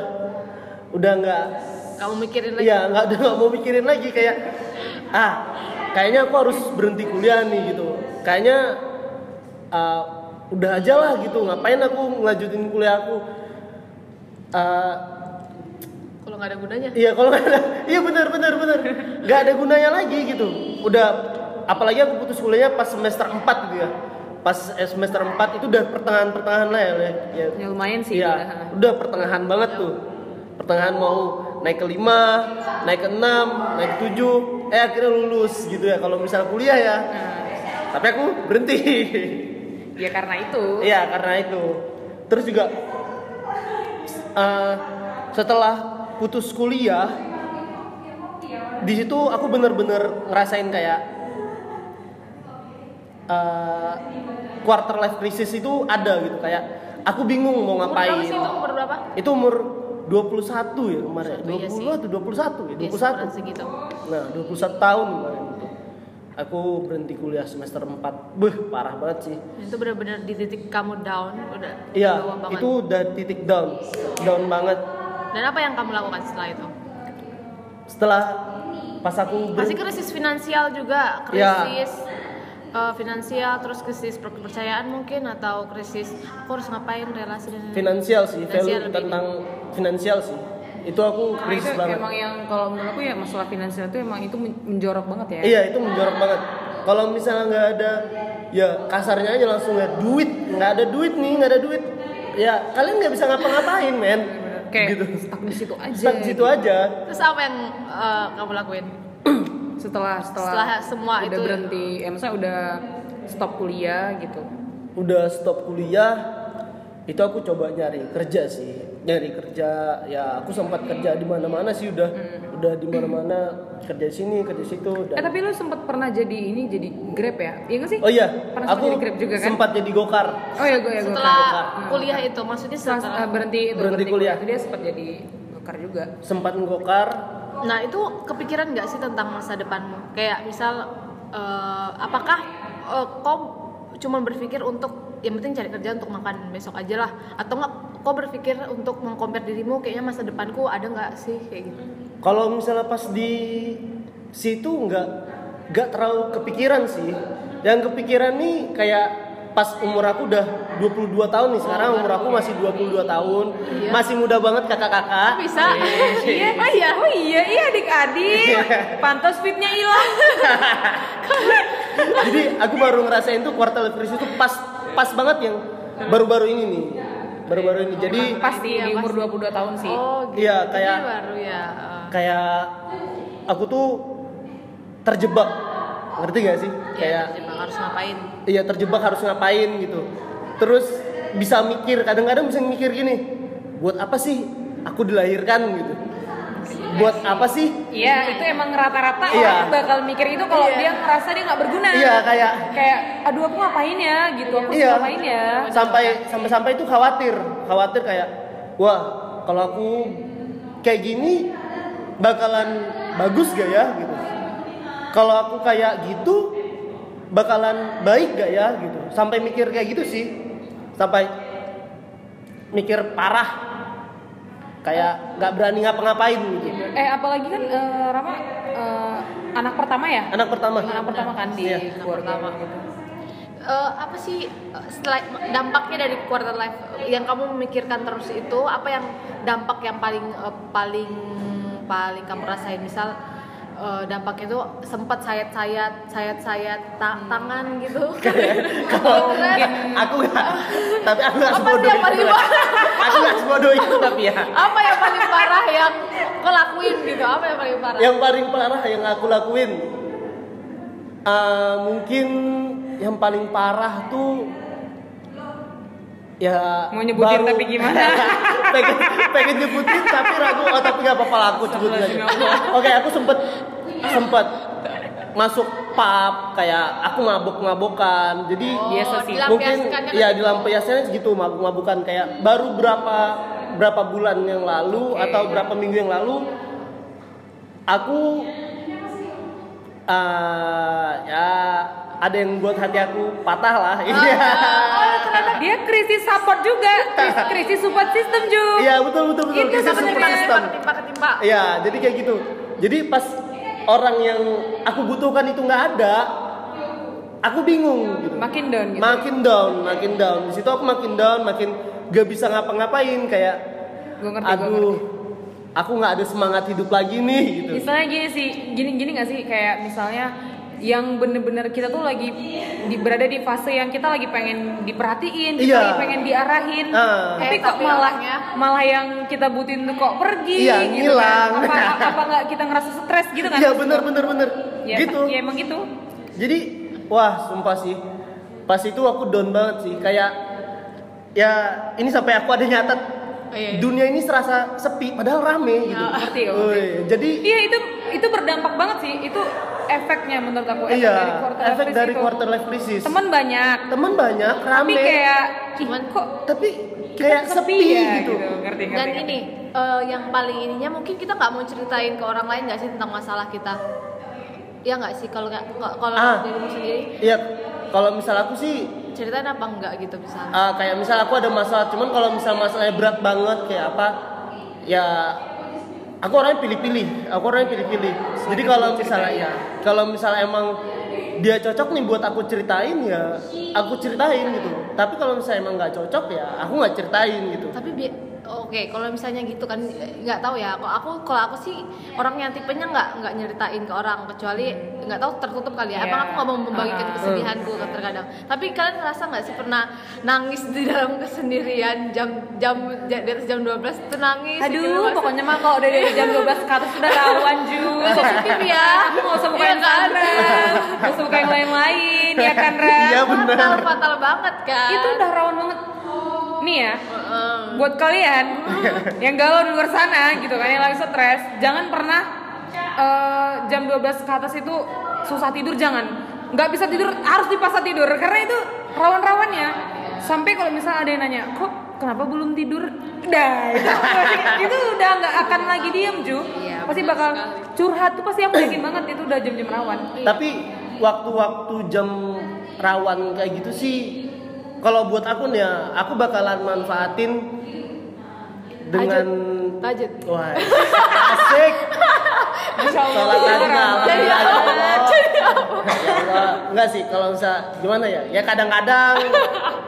[0.90, 1.44] udah nggak
[2.00, 2.64] kamu mikirin lagi?
[2.66, 4.36] Iya nggak udah nggak mau mikirin lagi kayak
[5.10, 5.32] ah
[5.92, 8.56] kayaknya aku harus berhenti kuliah nih gitu kayaknya
[9.70, 10.02] eh,
[10.50, 11.38] udah aja lah gitu.
[11.46, 13.16] Ngapain aku ngelanjutin kuliah aku?
[14.50, 14.94] Eh,
[16.20, 16.88] kalau nggak ada gunanya.
[16.94, 17.60] iya kalau nggak ada
[17.90, 18.78] iya benar benar benar.
[19.24, 20.46] Nggak ada gunanya lagi gitu.
[20.82, 21.06] Udah
[21.66, 23.88] apalagi aku putus kuliahnya pas semester 4 gitu ya.
[24.40, 26.92] Pas eh, semester 4 itu udah pertengahan pertengahan lah ya,
[27.36, 27.46] ya.
[27.60, 28.46] Ya lumayan sih Iya, udah.
[28.78, 29.92] udah pertengahan banget tuh.
[30.60, 31.18] Pertengahan mau
[31.60, 36.20] naik ke 5, naik ke 6, naik ke 7, eh akhirnya lulus gitu ya kalau
[36.20, 36.96] misal kuliah ya.
[37.00, 37.39] Nah,
[37.90, 38.76] Tapi aku berhenti.
[40.00, 40.64] ya karena itu.
[40.80, 41.62] Iya, karena itu.
[42.30, 42.64] Terus juga
[44.34, 44.74] eh,
[45.34, 45.74] setelah
[46.22, 47.10] putus kuliah
[48.80, 50.98] di situ aku bener-bener ngerasain kayak
[53.28, 53.92] eh,
[54.64, 56.38] quarter life crisis itu ada gitu.
[56.38, 56.62] Kayak
[57.04, 58.24] aku bingung mau umur berapa ngapain.
[58.24, 58.94] sih itu umur berapa?
[59.18, 59.54] Itu umur
[60.10, 61.38] 21 ya kemarin.
[61.46, 61.86] 21, iya 20 sih.
[61.86, 63.64] atau 21 ya Iya, 21 seumuran segitu.
[64.10, 65.44] Nah 21 tahun kemarin
[66.40, 68.00] aku berhenti kuliah semester 4
[68.36, 69.36] beh parah banget sih.
[69.60, 72.20] Itu benar-benar di titik kamu down udah iya
[72.50, 73.76] itu udah titik down.
[74.20, 74.78] Down banget.
[75.30, 76.66] Dan apa yang kamu lakukan setelah itu?
[77.86, 78.22] Setelah
[79.00, 81.64] pas aku pasti krisis finansial juga Ya.
[81.64, 81.92] krisis
[82.70, 86.12] eh, finansial terus krisis kepercayaan mungkin atau krisis
[86.44, 89.24] aku harus ngapain relasi dan finansial sih Finansial value tentang
[89.72, 90.36] finansial sih
[90.82, 91.96] itu aku Nah, krisis itu banget.
[91.96, 95.40] emang yang kalau menurut aku ya masalah finansial itu emang itu men- menjorok banget ya.
[95.42, 96.40] Iya itu menjorok banget.
[96.80, 97.92] Kalau misalnya nggak ada
[98.50, 100.30] ya kasarnya aja langsung nggak duit.
[100.50, 101.82] Nggak ada duit nih nggak ada duit.
[102.34, 104.20] Ya kalian nggak bisa ngapa-ngapain men.
[104.70, 105.04] Kayak gitu.
[105.18, 105.94] stuck di situ aja.
[105.94, 106.76] Stuck di situ aja.
[107.04, 108.86] Terus apa yang eh, kamu lakuin?
[109.76, 111.86] Setelah setelah, Setelah semua udah itu- berhenti.
[111.98, 112.58] Ya maksudnya udah
[113.26, 114.40] stop kuliah gitu.
[114.92, 116.12] Udah stop kuliah
[117.02, 119.70] itu aku coba nyari kerja sih nyari kerja.
[120.06, 122.08] Ya aku sempat kerja di mana-mana sih udah.
[122.52, 123.38] Udah di mana-mana
[123.80, 126.88] kerja di sini kerja di situ eh dan tapi lu sempat pernah jadi ini jadi
[127.10, 127.52] grab ya?
[127.66, 127.98] Iya nggak sih?
[127.98, 129.46] Oh iya Pernah aku sempat jadi Grab juga kan?
[129.46, 130.26] sempat jadi gokar.
[130.54, 131.88] Oh ya gue ya gue setelah Hmm.
[131.88, 134.34] kuliah itu maksudnya setelah setelah eh, berhenti itu, Berhenti kuliah.
[134.34, 135.06] itu dia sempat jadi
[135.50, 136.02] gokar juga.
[136.20, 137.08] Sempat ngokar
[137.60, 140.12] Nah itu kepikiran nggak sih tentang masa depanmu?
[140.12, 140.74] Kayak misal,
[141.30, 142.38] eh, apakah
[142.86, 143.38] eh, kau
[143.96, 148.14] cuma berpikir untuk yang penting cari kerja untuk makan besok aja lah, atau nggak kau
[148.16, 151.82] berpikir untuk mengcompare dirimu kayaknya masa depanku ada nggak sih kayak gitu?
[152.20, 153.32] kalau misalnya pas di
[154.32, 155.08] situ nggak
[155.68, 157.12] nggak terlalu kepikiran sih
[157.60, 159.08] yang kepikiran nih kayak
[159.50, 160.46] pas umur aku udah
[160.78, 163.46] 22 tahun nih sekarang umur aku masih 22 tahun
[163.82, 163.90] Iya.
[163.90, 165.66] masih muda banget kakak-kakak bisa
[166.24, 168.46] Iya, oh iya, oh iya, iya adik-adik.
[169.02, 170.10] Pantas fitnya hilang.
[172.30, 174.52] jadi aku baru ngerasain tuh quarter life crisis itu pas
[174.92, 175.56] pas banget yang
[176.06, 176.84] baru-baru ini nih.
[177.46, 177.94] Baru-baru ini.
[177.98, 179.90] Jadi Pas di, Iya, di umur 22 tahun sih.
[179.90, 180.38] oh gitu.
[180.40, 182.02] Iya, Jadi kayak- baru ya eh.
[182.08, 182.48] kayak
[183.46, 183.86] aku tuh
[185.02, 185.48] terjebak.
[186.20, 186.70] Ngerti gak sih?
[186.70, 188.16] Iya, kayak terjebak, harus ngapain?
[188.44, 190.00] Iya terjebak harus ngapain gitu.
[190.58, 190.86] Terus
[191.32, 193.14] bisa mikir kadang-kadang bisa mikir gini
[193.78, 194.44] buat apa sih
[194.82, 195.60] aku dilahirkan?
[195.74, 195.92] gitu
[196.96, 199.40] buat apa sih Iya, itu emang rata-rata Iya.
[199.40, 200.76] orang bakal mikir itu kalau Iya.
[200.76, 201.88] dia ngerasa dia nggak berguna.
[201.92, 204.90] iya kayak Kayak, aduh aku ngapain ya gitu, aku Iya.
[204.94, 205.44] ngapain ya.
[205.70, 207.34] sampai sampai sampai itu khawatir
[207.64, 208.28] khawatir kayak
[208.76, 209.00] wah
[209.46, 209.88] kalau aku
[210.80, 211.52] kayak gini
[212.18, 214.14] bakalan bagus gak ya gitu
[215.10, 216.36] kalau aku kayak gitu
[217.30, 220.24] bakalan baik gak ya gitu sampai mikir kayak gitu sih
[220.94, 221.26] sampai
[222.70, 223.69] mikir parah
[224.80, 228.32] kayak nggak berani ngapa-ngapain gitu Eh apalagi kan eh, Rama
[228.70, 229.18] eh,
[229.52, 230.22] anak pertama ya?
[230.30, 232.48] anak pertama Anak pertama kan di Iya, anak pertama.
[232.56, 232.76] gitu.
[233.60, 234.48] Eh, apa sih
[234.88, 235.20] setelah
[235.52, 239.04] dampaknya dari quarter life yang kamu memikirkan terus itu apa yang
[239.42, 241.10] dampak yang paling eh, paling
[241.84, 243.12] paling kamu rasain misal
[243.80, 248.04] eh, dampaknya itu sempat sayat-sayat sayat-sayat ta- tangan gitu.
[248.92, 250.46] Kalau Mungkin aku nggak
[251.00, 252.28] tapi aku nggak sebodoh yang itu paling
[253.00, 254.34] aku nggak sebodoh itu tapi ya.
[254.52, 255.94] Apa yang paling parah yang
[256.44, 257.24] kelakuin gitu?
[257.24, 257.98] Apa yang paling parah?
[257.98, 259.70] Yang paling parah yang aku lakuin
[261.24, 262.26] eh, mungkin
[263.00, 264.44] yang paling parah tuh
[266.40, 268.00] ya Mau nyebutin tapi gimana?
[268.74, 268.96] pengen,
[269.30, 272.24] pengen nyebutin tapi ragu oh tapi nggak apa-apa lah, aku sebutin aja
[272.72, 273.38] oke aku sempet
[274.00, 274.46] sempet
[275.30, 279.36] masuk pub kayak aku mabuk-mabukan jadi Oh, Biasa sih.
[279.36, 279.76] mungkin
[280.10, 283.18] ya kan dilampiaskannya segitu mabuk-mabukan kayak baru berapa
[283.78, 285.22] berapa bulan yang lalu Oke.
[285.28, 286.50] atau berapa minggu yang lalu
[287.86, 288.20] aku
[290.08, 291.50] eh, ya
[292.20, 294.36] ada yang buat hati aku patah lah Ah, iya
[294.92, 298.76] Oh, ternyata dia krisis support juga, Kris- krisis support system juga.
[298.78, 302.34] iya betul betul betul Itu Krisis support system ketimpa ketimpa Iya, jadi kayak gitu.
[302.78, 303.24] Jadi pas
[303.86, 304.40] orang yang
[304.82, 306.14] aku butuhkan itu nggak ada,
[307.40, 308.36] aku bingung gitu.
[308.36, 309.00] Makin down gitu.
[309.00, 310.40] Makin down, makin down.
[310.46, 311.68] Di situ aku makin down, makin
[312.08, 313.56] gak bisa ngapa-ngapain kayak
[314.18, 314.76] Gue ngerti, gue ngerti.
[314.76, 314.96] aduh,
[315.72, 317.72] aku nggak ada semangat hidup lagi nih gitu.
[317.74, 320.26] Misalnya gini sih, gini-gini gak sih kayak misalnya
[320.80, 322.32] yang bener-bener kita tuh lagi
[322.82, 325.78] di, berada di fase yang kita lagi pengen diperhatiin, kita Iya.
[325.78, 327.36] lagi pengen diarahin, Ah.
[327.36, 331.12] tapi Eh, kok tapi malah orangnya- malah yang kita butuhin tuh kok pergi, Iya, gitu
[331.12, 331.50] ngilang.
[331.60, 331.68] kan?
[331.94, 333.58] Apa apa nggak kita ngerasa stres gitu kan?
[333.58, 334.48] Iya bener bener bener.
[334.82, 335.20] Ya, gitu.
[335.26, 335.78] Ya emang gitu.
[336.34, 336.58] Jadi
[337.06, 337.94] wah sumpah sih.
[338.64, 339.94] Pas itu aku down banget sih.
[339.96, 340.30] Kayak
[341.30, 341.50] ya
[341.94, 343.00] ini sampai aku ada nyatet
[343.42, 343.80] Oh, iya, iya.
[343.82, 345.98] dunia ini serasa sepi padahal rame gitu.
[345.98, 346.54] Ngerti kok.
[346.56, 347.78] Woi, jadi Iya itu
[348.12, 349.14] itu berdampak banget sih.
[349.22, 349.40] Itu
[349.86, 350.84] efeknya menurut aku.
[350.86, 352.20] Efek iya, dari quarter efek life dari crisis itu.
[352.20, 353.00] quarter life crisis.
[353.02, 355.00] Temen banyak, Temen banyak, tapi rame.
[355.00, 356.68] kayak Cuman kok tapi
[357.14, 358.34] kayak sepi, ya, gitu.
[358.36, 359.22] Ngerti, ngerti, dan ngerti.
[359.22, 359.38] ini
[359.70, 363.08] eh, yang paling ininya mungkin kita nggak mau ceritain ke orang lain nggak sih tentang
[363.08, 363.74] masalah kita
[364.80, 366.40] ya nggak sih kalau nggak nggak- kalau Ah.
[366.40, 367.36] dirimu sendiri Iya,
[367.88, 371.86] kalau misal aku sih ceritain apa enggak gitu misalnya ah, kayak misal aku ada masalah,
[371.86, 374.06] cuman kalau misal masalahnya berat banget kayak apa,
[374.82, 375.04] ya
[376.20, 378.12] aku orangnya pilih-pilih, aku orangnya pilih-pilih.
[378.52, 380.66] Jadi kalau misalnya ya, kalau misalnya emang
[381.40, 383.40] dia cocok nih buat aku ceritain ya,
[383.72, 384.70] aku ceritain gitu.
[384.94, 387.66] Tapi kalau misalnya emang nggak cocok ya, aku nggak ceritain gitu.
[387.72, 387.90] tapi
[388.52, 389.78] oke kalau misalnya gitu kan
[390.18, 391.76] nggak tahu ya kalau aku kalau aku sih
[392.12, 396.06] orang yang tipenya nggak nggak nyeritain ke orang kecuali nggak tahu tertutup kali ya Iya.
[396.06, 397.14] emang aku nggak mau membagikan Ah.
[397.14, 399.82] kesedihanku kan terkadang tapi kalian ngerasa nggak sih pernah
[400.22, 405.16] nangis di dalam kesendirian jam jam di atas jam 12 itu nangis gitu, Aduh, masa-
[405.16, 407.84] pokoknya mah kalau udah dari jam 12 ke atas sudah rawan Ju.
[408.02, 408.88] Positif ya.
[409.14, 409.88] Nggak usah buka Iya yang kan?
[410.08, 410.24] sana,
[410.92, 412.98] nggak usah buka yang lain-lain, ya kan Ra?
[413.04, 413.56] Iya benar.
[413.56, 415.78] fatal fatal banget kan Itu udah rawan banget.
[416.60, 417.80] Nih ya, Heeh.
[417.80, 418.46] buat kalian
[419.24, 422.20] yang galau di luar sana gitu kan, yang lagi stres, jangan pernah
[422.74, 424.74] eh, jam 12 ke atas itu
[425.24, 426.04] susah tidur jangan.
[426.50, 428.58] Nggak bisa tidur harus dipaksa tidur karena itu
[428.92, 429.68] rawan-rawannya.
[430.20, 432.84] Sampai kalau misalnya ada yang nanya, kok kenapa belum tidur?
[433.20, 433.88] Dah, itu,
[434.64, 436.38] itu udah nggak akan lagi diem Ju.
[436.60, 437.76] Iya, pasti bakal sekali.
[437.76, 439.98] curhat tuh pasti aku yakin banget itu udah jam-jam rawan.
[440.20, 440.48] Tapi
[441.00, 442.08] waktu-waktu jam
[442.76, 443.96] rawan kayak gitu sih,
[444.80, 447.30] kalau buat aku nih ya, aku bakalan manfaatin
[448.90, 449.26] dengan
[449.80, 450.12] Lanjut.
[450.28, 451.74] Wah, asik.
[452.80, 453.16] Masya Allah.
[453.16, 454.72] Sholat aja nggak Jadi ya apa?
[455.08, 455.40] Jadi?
[456.30, 456.44] Ya.
[456.68, 458.22] Enggak sih kalau bisa gimana ya?
[458.28, 459.24] Ya kadang-kadang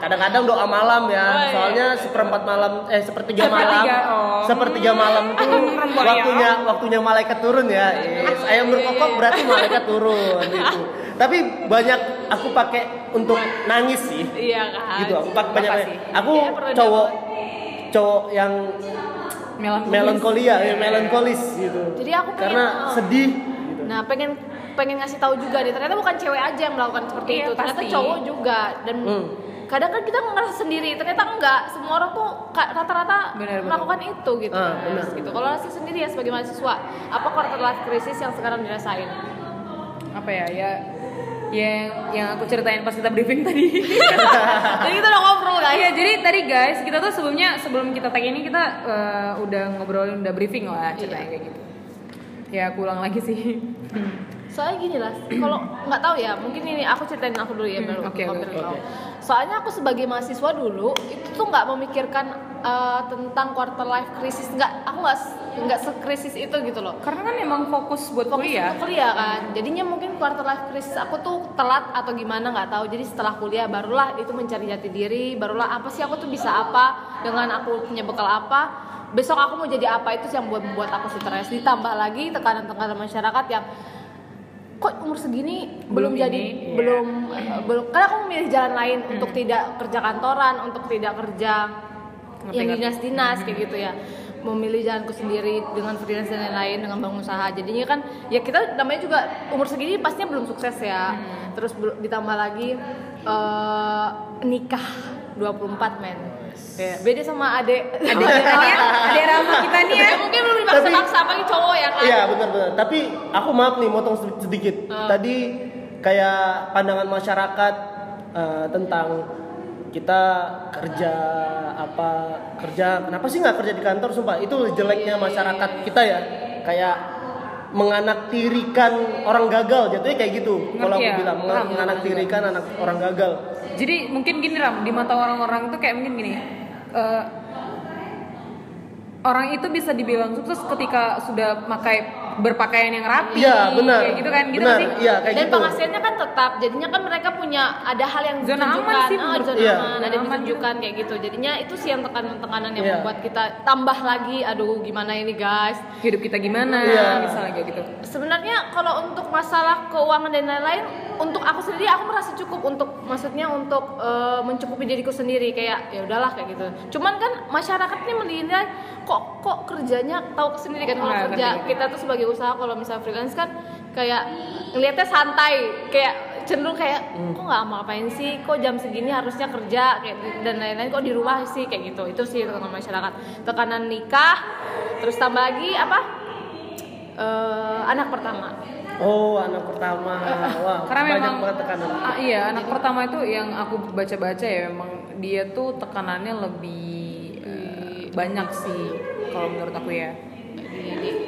[0.01, 1.29] kadang-kadang doa malam ya.
[1.29, 1.53] Oh, iya.
[1.53, 3.85] Soalnya seperempat malam eh sepertiga malam.
[3.85, 4.43] Sepertiga, oh.
[4.49, 6.09] Sepertiga malam tuh Rembayang.
[6.09, 7.89] waktunya waktunya malaikat turun ya.
[7.93, 8.41] Yes.
[8.49, 10.81] Ayam berkokok berarti malaikat turun gitu.
[11.23, 12.83] Tapi banyak aku pakai
[13.13, 14.27] untuk nangis sih.
[14.27, 14.99] Iya kan.
[15.01, 15.71] Gitu aku pakai banyak.
[15.71, 15.97] Makasih.
[16.13, 17.07] Aku Iya, perlu cowok
[17.93, 18.53] cowok yang
[19.55, 19.93] Melankolis.
[19.95, 21.83] melankolia, ya, melankolis gitu.
[21.95, 22.93] Jadi aku pengen- karena oh.
[22.93, 23.83] sedih gitu.
[23.85, 24.31] Nah, pengen
[24.73, 25.71] pengen ngasih tahu juga deh.
[25.71, 27.53] Ternyata bukan cewek aja yang melakukan seperti Iya, itu.
[27.55, 27.93] Ternyata pasti.
[27.93, 29.25] cowok juga dan Hmm.
[29.69, 30.91] kadang kan kita ngerasa sendiri.
[30.97, 31.61] Ternyata enggak.
[31.71, 34.57] Semua orang tuh rata-rata melakukan itu gitu.
[34.57, 35.07] Ah, benar.
[35.13, 35.29] gitu.
[35.31, 36.75] Kalau Lesti sendiri ya sebagai mahasiswa,
[37.13, 39.07] apa quarter life crisis yang sekarang dirasain?
[40.13, 40.71] apa ya ya
[41.53, 43.85] yang yang aku ceritain pas kita briefing tadi
[44.83, 45.77] Jadi kita udah ngobrol guys.
[45.79, 50.25] Iya, jadi tadi guys, kita tuh sebelumnya sebelum kita tag ini kita eh, udah ngobrolin,
[50.25, 51.61] udah briefing lah ceritanya kayak gitu.
[52.53, 53.61] Ya, aku ulang lagi sih.
[54.55, 57.89] Soalnya gini lah, kalau nggak tahu ya, mungkin ini aku ceritain aku dulu ya Hmm,
[57.89, 58.77] baru oke, hampir oke, tahu.
[59.25, 64.87] Soalnya aku sebagai mahasiswa dulu itu tuh nggak memikirkan eh, tentang quarter life crisis, nggak,
[64.87, 65.19] aku nggak
[65.53, 66.97] nggak sekrisis itu gitu loh.
[67.05, 68.73] Karena kan emang fokus buat Fokus kuliah.
[68.73, 72.85] untuk kuliah kan, jadinya mungkin quarter life crisis aku tuh telat atau gimana nggak tahu.
[72.89, 77.19] Jadi setelah kuliah barulah itu mencari jati diri, barulah apa sih aku tuh bisa apa
[77.21, 78.91] dengan aku punya bekal apa.
[79.13, 81.53] Besok aku mau jadi apa itu sih yang buat membuat aku stres.
[81.53, 83.65] Ditambah lagi tekanan-tekanan masyarakat yang
[84.83, 86.75] kok umur segini belum, Belum jadi ini, iya.
[86.75, 91.53] belum eh, belum karena aku memilih jalan lain untuk tidak kerja kantoran untuk tidak kerja
[92.43, 93.93] Ngerti, yang dinas-dinas kayak gitu ya
[94.43, 99.01] memilih jalanku sendiri dengan freelance dan lain-lain dengan bangun usaha jadinya kan ya kita namanya
[99.01, 101.15] juga umur segini pastinya belum sukses ya
[101.53, 102.75] terus bel- ditambah lagi
[103.23, 104.09] eh,
[104.43, 104.87] nikah
[105.35, 106.19] 24 men
[106.53, 107.01] Iya.
[107.01, 108.69] beda sama adek Ada kita nih
[109.17, 110.05] ya, Rama kita nih ya.
[110.05, 112.71] ya mungkin belum dipaksa-paksa apalagi cowok ya kan Iya benar-benar.
[112.77, 112.99] Tapi
[113.31, 114.75] aku maaf nih motong sed- sedikit.
[114.87, 115.09] Ah.
[115.09, 115.37] Tadi
[116.01, 116.41] kayak
[116.73, 117.75] pandangan masyarakat
[118.33, 119.07] eh, tentang
[119.93, 120.23] kita
[120.73, 121.13] kerja
[121.77, 122.11] apa
[122.65, 124.41] kerja kenapa sih nggak kerja di kantor sumpah?
[124.41, 126.19] Itu jeleknya masyarakat kita ya.
[126.65, 126.97] Kayak
[127.73, 130.77] menganaktirikan orang gagal jatuhnya kayak gitu.
[130.77, 131.17] Kalau aku ya?
[131.21, 133.33] bilang paham menganaktirikan anak orang gagal.
[133.77, 136.33] Jadi mungkin gini Ram, di mata orang-orang tuh kayak mungkin gini.
[136.93, 137.25] eh,
[139.25, 143.41] orang itu bisa dibilang sukses ketika sudah pakai berpakaian yang rapi.
[143.41, 144.01] Iya, benar.
[144.01, 144.89] Kayak gitu kan, gitu Benar, sih.
[144.99, 145.57] iya kayak dan gitu.
[145.57, 149.59] penghasilannya kan tetap jadinya kan mereka punya ada hal yang Zona aman sih menurut zona
[149.59, 149.75] Iya.
[149.75, 152.95] aman ada yang aman ditunjukkan kayak gitu jadinya itu sih yang tekanan-tekanan yang Iya.
[152.97, 157.07] membuat kita tambah lagi aduh gimana ini guys Hidup kita gimana, Iya.
[157.21, 157.83] misalnya kayak gitu.
[158.03, 160.83] sebenarnya kalau untuk masalah keuangan dan lain-lain
[161.19, 166.01] untuk aku sendiri aku merasa cukup untuk maksudnya untuk eh, mencukupi diriku sendiri kayak ya
[166.05, 166.67] udahlah kayak gitu.
[166.97, 168.65] Cuman kan masyarakat ini menilai
[169.03, 171.69] kok kok kerjanya tahu sendiri kan kalau Nah, kerja ngerti.
[171.75, 173.51] kita tuh sebagai usaha kalau misal freelance kan
[173.93, 174.23] kayak
[174.73, 175.55] ngelihatnya santai
[175.91, 177.03] kayak cenderung kayak
[177.35, 178.43] kok nggak mau ngapain sih?
[178.43, 180.03] Kok jam segini harusnya kerja?
[180.03, 181.67] Kayak dan lain-lain kok di rumah sih?
[181.67, 182.03] Kayak gitu.
[182.11, 183.13] Itu sih tekanan masyarakat.
[183.43, 184.37] Tekanan nikah
[184.99, 185.99] terus tambah lagi apa?
[187.13, 188.57] Eh, anak pertama
[188.99, 190.15] oh anak pertama.
[190.65, 191.89] Wah Karena banyak memang banget tekanan.
[191.95, 196.99] ah, iya anak pertama itu yang aku baca-baca ya memang dia tuh tekanannya lebih
[197.41, 198.83] eh, banyak sih
[199.31, 200.11] kalau menurut aku ya.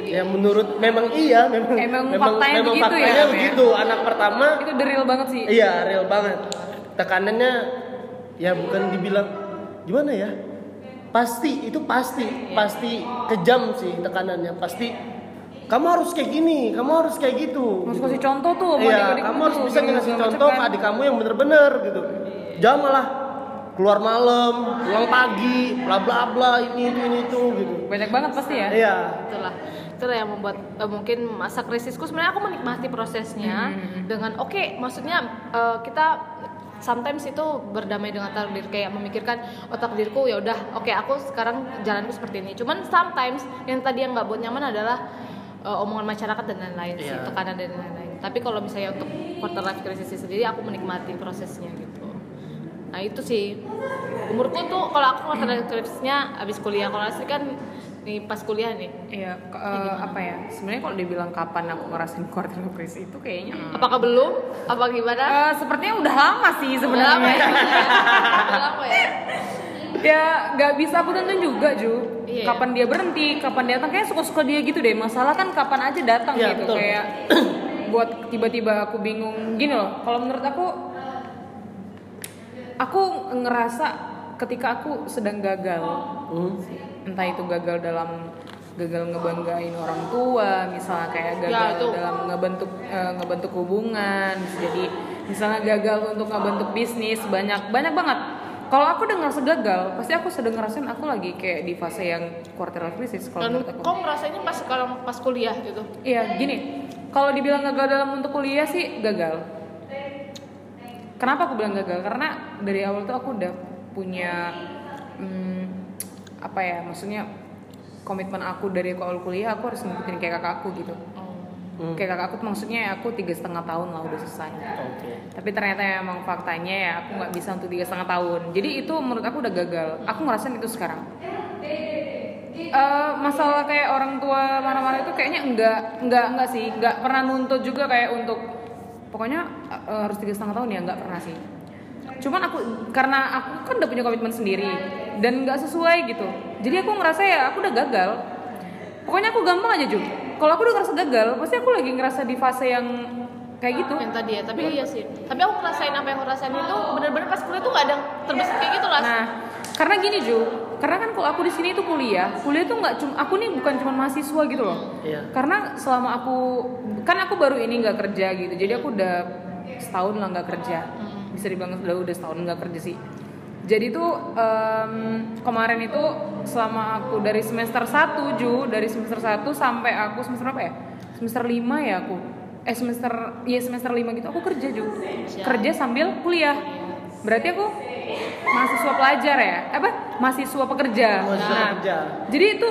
[0.04, 3.26] ya menurut memang iya memang Emang memang, faktanya memang begitu ya, faktanya ya?
[3.30, 3.66] begitu.
[3.72, 5.42] Anak pertama Itu real banget sih.
[5.48, 6.38] iya real banget.
[6.94, 7.52] Tekanannya
[8.36, 9.28] ya bukan dibilang
[9.84, 10.30] gimana ya?
[11.10, 14.58] Pasti itu pasti pasti kejam sih tekanannya.
[14.58, 14.90] Pasti
[15.64, 18.06] kamu harus kayak gini kamu harus kayak gitu Harus gitu.
[18.06, 20.68] kasih contoh tuh Iya, kamu harus bisa ngasih contoh macam ke kan.
[20.68, 22.00] adik kamu yang bener-bener gitu.
[22.58, 23.06] Jangan malah
[23.74, 27.74] keluar malam, pulang pagi, bla bla bla ini itu ini itu gitu.
[27.86, 28.68] Banyak banget pasti ya.
[28.70, 28.96] Iya.
[29.26, 29.54] itulah
[29.94, 33.72] itulah yang membuat eh, mungkin masa krisisku sebenarnya aku menikmati prosesnya
[34.04, 36.06] dengan oke maksudnya eh, kita
[36.78, 42.10] sometimes itu berdamai dengan takdir kayak memikirkan oh takdirku ya udah oke aku sekarang jalanku
[42.10, 44.98] seperti ini cuman sometimes yang tadi yang nggak buat nyaman adalah
[45.64, 47.24] eh, omongan masyarakat dan lain-lain sih Iya.
[47.24, 52.06] tekanan dan lain-lain tapi kalau misalnya untuk quarter life crisis sendiri aku menikmati prosesnya gitu
[52.88, 53.58] nah itu sih
[54.26, 57.42] umurku tuh kalau aku quarter life crisisnya abis kuliah kalau asli kan
[58.00, 60.36] nih pas kuliah nih Iya, ke- eh, apa ya?
[60.48, 63.72] Sebenarnya kalau dibilang kapan aku ngerasain quarter life crisis itu kayaknya mm.
[63.72, 64.32] Apakah belum?
[64.66, 65.24] Apa gimana?
[65.24, 67.38] Eh, sepertinya udah lama sih Udah lama ya?
[67.40, 67.80] sebenarnya.
[68.44, 69.04] Udah lama ya?
[70.04, 71.94] ya nggak bisa aku tentuin juga Ju.
[72.24, 72.44] Iya.
[72.46, 74.92] Kapan dia berhenti, kapan dia datang kayak suka-suka dia gitu deh.
[74.92, 76.76] Masalah kan kapan aja datang Iya, gitu betul.
[76.76, 77.04] kayak
[77.92, 80.00] buat tiba-tiba aku bingung gini loh.
[80.02, 80.66] Kalau menurut aku
[82.74, 83.00] aku
[83.34, 83.86] ngerasa
[84.36, 85.82] ketika aku sedang gagal
[86.24, 86.58] Hmm.
[87.06, 88.32] entah itu gagal dalam
[88.74, 91.86] gagal ngebanggain orang tua misalnya kayak gagal Ya, itu.
[91.94, 94.84] dalam ngebentuk eh, ngebentuk hubungan jadi
[95.24, 98.18] misalnya gagal untuk ngebentuk bisnis banyak banyak banget
[98.74, 102.42] kalau aku udah ngerasa gagal pasti aku sedang ngerasain aku lagi kayak di fase yang
[102.58, 105.86] quarter life crisis kalau menurut aku kau merasa ini pas sekarang pas kuliah gitu.
[106.02, 106.90] Iya, gini.
[107.14, 109.46] Kalau dibilang gagal dalam untuk kuliah sih gagal.
[111.22, 112.02] Kenapa aku bilang gagal?
[112.02, 113.52] Karena dari awal tuh aku udah
[113.94, 114.50] punya
[115.22, 115.62] hmm,
[116.42, 116.82] apa ya?
[116.82, 117.30] Maksudnya
[118.02, 120.98] komitmen aku dari awal kuliah aku harus ngikutin kayak kakak aku gitu.
[121.74, 121.98] Hmm.
[121.98, 124.50] Kayak kakak aku maksudnya aku tiga setengah tahun lah udah selesai.
[124.94, 125.10] Oke.
[125.34, 128.40] Tapi ternyata emang faktanya ya aku nggak bisa untuk tiga setengah tahun.
[128.54, 129.88] Jadi itu menurut aku udah gagal.
[130.06, 131.02] Aku ngerasain itu sekarang.
[132.74, 137.62] Eh, masalah kayak orang tua marah-marah itu kayaknya enggak enggak enggak sih enggak pernah nuntut
[137.62, 138.38] juga kayak untuk
[139.14, 141.38] pokoknya eh, harus tiga setengah tahun ya enggak pernah sih
[142.18, 142.58] cuman aku
[142.90, 144.70] karena aku kan udah punya komitmen sendiri
[145.18, 146.26] dan nggak sesuai gitu
[146.66, 148.10] jadi aku ngerasa ya aku udah gagal
[149.06, 150.00] pokoknya aku gampang aja Ju
[150.38, 152.86] kalau aku udah ngerasa gagal pasti aku lagi ngerasa di fase yang
[153.64, 155.02] kayak gitu Yang tadi ya, tapi iya sih.
[155.08, 158.04] Tapi aku ngerasain apa yang aku rasain itu bener-bener pas kuliah tuh gak ada yang
[158.28, 159.00] terbesit kayak gitu lah.
[159.00, 159.24] Nah,
[159.74, 160.38] karena gini Ju,
[160.78, 163.74] karena kan kalau aku di sini itu kuliah, kuliah tuh nggak cuma aku nih bukan
[163.80, 164.78] cuma mahasiswa gitu loh.
[165.00, 165.32] Iya.
[165.32, 166.36] Karena selama aku
[167.08, 169.14] kan aku baru ini nggak kerja gitu, jadi aku udah
[169.80, 170.78] setahun lah nggak kerja.
[171.32, 172.96] Bisa dibilang udah udah setahun nggak kerja sih.
[173.64, 174.92] Jadi tuh em,
[175.40, 176.02] kemarin itu
[176.44, 180.72] selama aku dari semester 1 Ju, dari semester 1 sampai aku semester apa ya?
[181.16, 182.16] Semester 5 ya aku.
[182.64, 183.12] Eh semester
[183.48, 184.84] iya semester 5 gitu aku kerja Ju.
[185.40, 186.56] Kerja sambil kuliah.
[187.24, 187.66] Berarti aku
[188.52, 189.58] mahasiswa pelajar ya?
[189.72, 189.88] Apa?
[190.20, 191.10] Mahasiswa pekerja.
[191.24, 191.96] Mahasiswa Nah, pekerja.
[192.28, 192.70] Jadi itu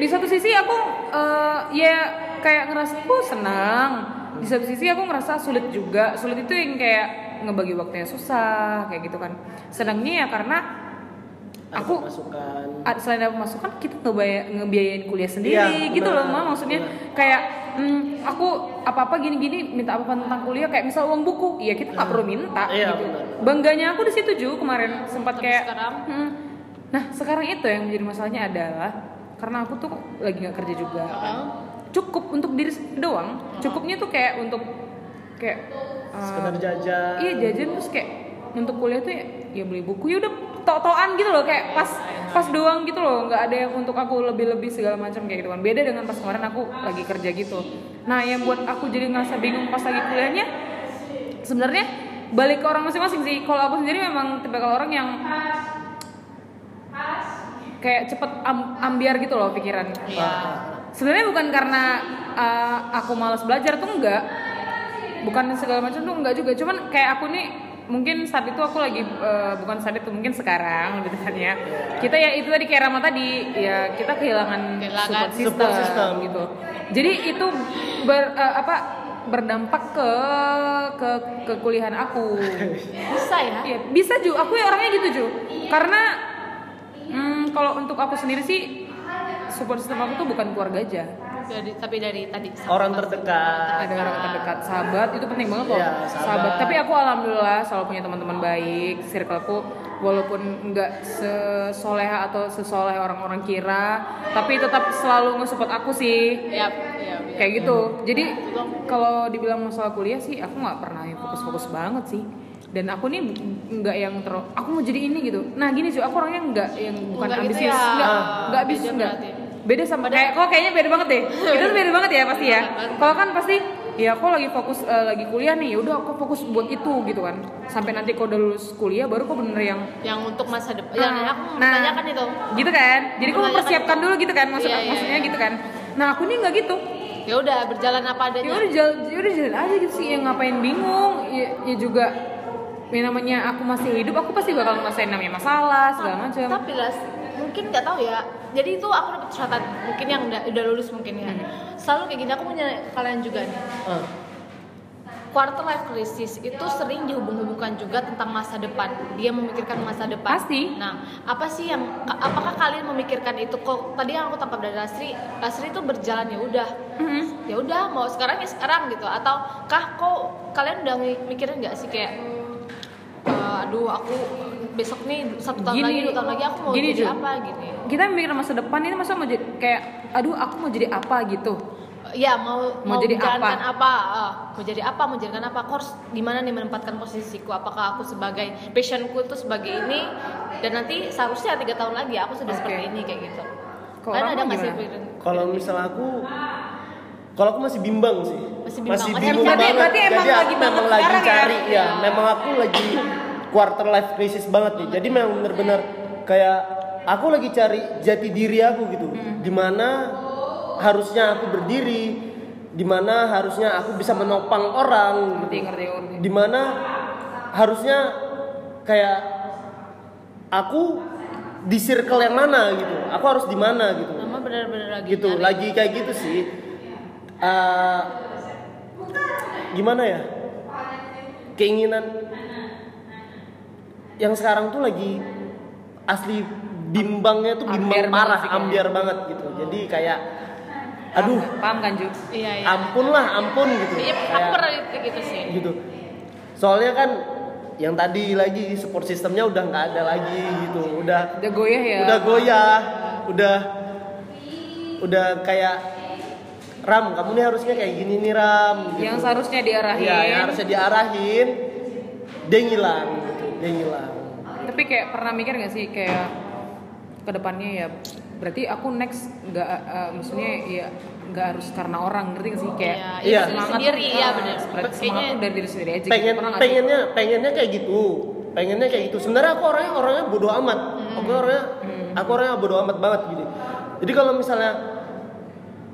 [0.00, 0.76] di satu sisi aku
[1.12, 1.96] eh, ya
[2.40, 4.17] kayak ngerasa aku senang.
[4.38, 6.14] Di satu sisi aku ngerasa sulit juga.
[6.14, 7.06] Sulit itu yang kayak
[7.42, 9.32] ngebagi waktunya susah kayak gitu kan.
[9.68, 10.58] Senangnya ya karena
[11.68, 12.64] aku masukan.
[12.96, 17.12] Selain dapat masukan kita ngebaya, ngebiayain kuliah sendiri Iya, gitu loh mah maksudnya Benar.
[17.12, 17.40] kayak
[17.76, 18.46] hmm, aku
[18.82, 22.08] apa apa gini gini minta apa tentang kuliah kayak misal uang buku ya kita nggak
[22.08, 23.04] perlu minta Iya, gitu
[23.44, 25.94] bangganya aku di situ juga kemarin sempat kayak sekarang?
[26.08, 26.28] hmm.
[26.88, 28.90] nah sekarang itu yang menjadi masalahnya adalah
[29.36, 31.36] karena aku tuh lagi nggak kerja juga kan.
[31.94, 33.58] Cukup untuk diri doang.
[33.58, 34.62] Cukupnya tuh kayak untuk
[35.38, 35.58] kayak
[36.12, 37.16] uh, Sekedar jajan.
[37.22, 38.08] Iya jajan terus kayak
[38.56, 40.12] untuk kuliah tuh ya, ya beli buku.
[40.12, 40.32] Ya udah
[40.64, 41.90] tok-tokan gitu loh kayak pas
[42.32, 43.26] pas doang gitu loh.
[43.30, 45.60] Nggak ada yang untuk aku lebih-lebih segala macam kayak gitu kan.
[45.64, 47.58] Beda dengan pas kemarin aku lagi kerja gitu.
[48.04, 50.44] Nah yang buat aku jadi ngerasa bingung pas lagi kuliahnya
[51.44, 51.84] sebenarnya
[52.28, 53.36] balik ke orang masing-masing sih.
[53.48, 55.08] Kalau aku sendiri memang tipe kalau orang yang
[57.78, 59.94] kayak cepet am- ambiar gitu loh pikiran
[60.98, 61.82] sebenarnya bukan karena
[62.34, 64.22] uh, aku malas belajar tuh enggak
[65.22, 67.46] bukan segala macam tuh enggak juga cuman kayak aku nih
[67.88, 71.54] mungkin saat itu aku lagi uh, bukan saat itu mungkin sekarang gitu kan ya
[72.02, 76.10] kita ya itu tadi kayak Rama tadi ya kita kehilangan, Kehilangan support system, support system.
[76.26, 76.42] gitu
[76.92, 77.46] jadi itu
[78.04, 78.74] ber, uh, apa
[79.28, 80.10] berdampak ke
[80.98, 81.10] ke
[81.46, 82.40] ke kuliahan aku
[83.14, 83.60] Bisa ya?
[83.60, 84.32] Iya, bisa Ju.
[84.32, 85.24] Aku ya orangnya gitu Ju.
[85.68, 86.16] Karena
[87.12, 88.87] hmm, kalau untuk aku sendiri sih
[89.58, 91.04] support system aku tuh bukan keluarga aja.
[91.48, 93.88] Dari, tapi dari tadi Orang terdekat.
[93.88, 95.80] Ada orang terdekat, sahabat itu penting banget loh.
[95.80, 96.52] Iya, sahabat.
[96.60, 98.96] Tapi aku alhamdulillah selalu punya teman-teman baik.
[99.08, 99.58] Circleku
[99.98, 100.40] walaupun
[100.70, 106.36] nggak sesoleha atau sesoleh orang-orang kira, tapi tetap selalu nge-support aku sih.
[106.52, 107.20] Yap, yap, yap.
[107.40, 107.78] Kayak gitu.
[108.04, 108.24] Jadi
[108.84, 112.22] kalau dibilang masalah kuliah sih aku nggak pernah fokus-fokus banget sih.
[112.68, 113.24] Dan aku nih
[113.80, 115.40] nggak yang terus aku mau jadi ini gitu.
[115.56, 117.88] Nah gini sih aku orangnya nggak yang bukan Nggak gitu ambisius, ya.
[117.96, 118.20] nggak Ah.
[118.52, 119.14] nggak ambisius Beda nggak.
[119.68, 121.22] Beda sama kayak kok kayaknya beda banget deh.
[121.28, 122.60] Itu tuh beda banget ya pasti ya.
[122.96, 123.56] Kalau kan pasti
[124.00, 127.20] ya aku lagi fokus eh, lagi kuliah nih, ya udah aku fokus buat itu gitu
[127.20, 127.36] kan.
[127.68, 130.96] Sampai nanti kau udah lulus kuliah baru kau bener yang Yang untuk masa depan.
[130.96, 131.68] Nah, yang aku nah.
[131.68, 132.24] menanyakan itu.
[132.64, 133.00] gitu kan.
[133.20, 134.04] Jadi kau mempersiapkan itu.
[134.08, 135.26] dulu gitu kan maksud Iya, iya, maksudnya iya.
[135.28, 135.52] gitu kan.
[136.00, 136.76] Nah aku nih nggak gitu.
[137.28, 138.48] Ya udah berjalan apa ya adanya.
[138.56, 142.08] udah jalan ya udah jalan aja gitu sih yang ngapain bingung ya, ya juga
[142.88, 146.88] yang namanya aku masih hidup aku pasti bakal ngerasain namanya masalah segala macam Tapi lah
[147.36, 148.37] mungkin nggak tahu ya.
[148.56, 151.32] Jadi itu aku dapat catatan mungkin yang udah, udah lulus mungkin ya.
[151.32, 151.44] Hmm.
[151.76, 153.58] Selalu kayak gini aku punya kalian juga nih.
[153.84, 154.04] Ah.
[155.28, 158.88] Quarter life crisis itu sering dihubung-hubungkan juga tentang masa depan.
[159.20, 160.40] Dia memikirkan masa depan.
[160.40, 160.72] Pasti.
[160.80, 163.60] Nah, apa sih yang apakah kalian memikirkan itu?
[163.60, 165.12] Kok tadi yang aku tangkap dari Lasri,
[165.44, 166.68] Lasri itu berjalan ya udah.
[166.96, 167.22] Mhm.
[167.44, 169.04] Ya udah mau sekarang ya sekarang gitu.
[169.04, 169.36] Atau
[169.68, 170.18] kah kok
[170.56, 172.24] kalian udah mi- mikirin nggak sih kayak
[173.28, 174.16] "Eh, aduh aku
[174.78, 177.04] besok nih satu tahun Gini, lagi dua tahun lagi aku mau gini, jadi Ju.
[177.10, 179.80] apa gini kita mikir masa depan ini masa mau jadi kayak
[180.12, 181.52] aduh aku mau jadi apa gitu
[182.10, 183.68] ya mau Mau mau, jadi menjalankan apa?
[183.68, 187.50] apa, Ah, mau jadi apa mau jadikan apa aku harus di mana nih menempatkan posisiku
[187.50, 190.00] apakah aku sebagai passionku itu sebagai ini
[190.58, 192.60] dan nanti seharusnya tiga tahun lagi aku sudah Oke.
[192.62, 193.42] seperti ini kayak gitu
[194.00, 194.70] Kalau ada nggak sih?
[195.18, 196.06] Kalau misalnya aku
[197.34, 198.38] kalau aku masih bimbang sih.
[198.64, 198.96] Masih bimbang.
[198.96, 199.76] Masih bingung berarti- banget.
[199.76, 201.28] berarti emang Jadi aku lagi memang banget lagi sekarang ya?
[201.28, 201.84] cari ya.
[202.00, 202.86] Memang aku lagi
[203.50, 204.88] quarter life crisis banget nih.
[205.00, 205.80] Jadi memang bener-bener
[206.24, 206.58] kayak
[207.04, 209.06] aku lagi cari jati diri aku gitu.
[209.08, 209.40] Hmm.
[209.40, 209.88] Di mana
[210.78, 212.04] harusnya aku berdiri,
[212.72, 216.60] di mana harusnya aku bisa menopang orang, ngerti ngerti ngerti di mana
[217.56, 217.98] harusnya
[218.84, 219.18] kayak
[220.52, 221.02] aku
[221.68, 222.94] di circle yang mana gitu.
[223.08, 225.42] Aku harus di mana gitu Mama benar-benar lagi gitu nyari.
[225.42, 226.40] lagi kayak gitu sih
[227.38, 228.02] Eh,
[229.78, 230.20] gimana ya
[231.54, 232.02] keinginan
[234.18, 235.22] yang sekarang tuh lagi
[236.04, 236.42] asli
[236.90, 239.46] bimbangnya tuh bimbang Ambiar parah banget ambiar banget gitu.
[239.64, 240.18] Jadi kayak
[241.14, 241.40] aduh.
[241.62, 242.06] Paham kan Ju?
[242.34, 242.66] Iya, iya.
[242.66, 243.94] ampun lah ampun gitu.
[244.02, 245.42] Iya, aku pernah gitu sih.
[245.54, 245.70] gitu.
[246.58, 247.10] Soalnya kan
[247.78, 250.82] yang tadi lagi support sistemnya udah nggak ada lagi gitu.
[251.06, 251.98] Udah udah goyah ya?
[252.04, 252.78] udah goyah.
[253.28, 253.56] Udah
[254.98, 255.76] udah kayak
[256.82, 259.04] ram kamu nih harusnya kayak gini nih ram gitu.
[259.06, 260.02] yang seharusnya diarahin.
[260.08, 261.48] Iya, yang harusnya diarahin.
[262.48, 263.08] Dia ngilang
[263.58, 263.60] gitu.
[263.60, 264.10] dia ngilang
[264.64, 266.26] tapi kayak pernah mikir gak sih kayak
[267.20, 267.86] ke depannya ya
[268.38, 270.86] berarti aku next nggak eh, maksudnya ya
[271.28, 273.40] nggak harus karena orang ngerti gak sih kayak Iya, iya.
[273.44, 274.56] semangat sendiri, tuh, iya, ah, bener.
[274.56, 276.40] semangat Kayaknya- tuh dari diri sendiri aja pengen gitu.
[276.40, 276.60] Nggak sih?
[276.62, 278.00] pengennya pengennya kayak gitu
[278.48, 281.16] pengennya kayak gitu sebenarnya aku orangnya orangnya bodoh amat Hmm.
[281.16, 281.62] aku orangnya
[282.14, 283.44] aku orangnya bodoh amat banget gitu
[283.98, 284.70] jadi kalau misalnya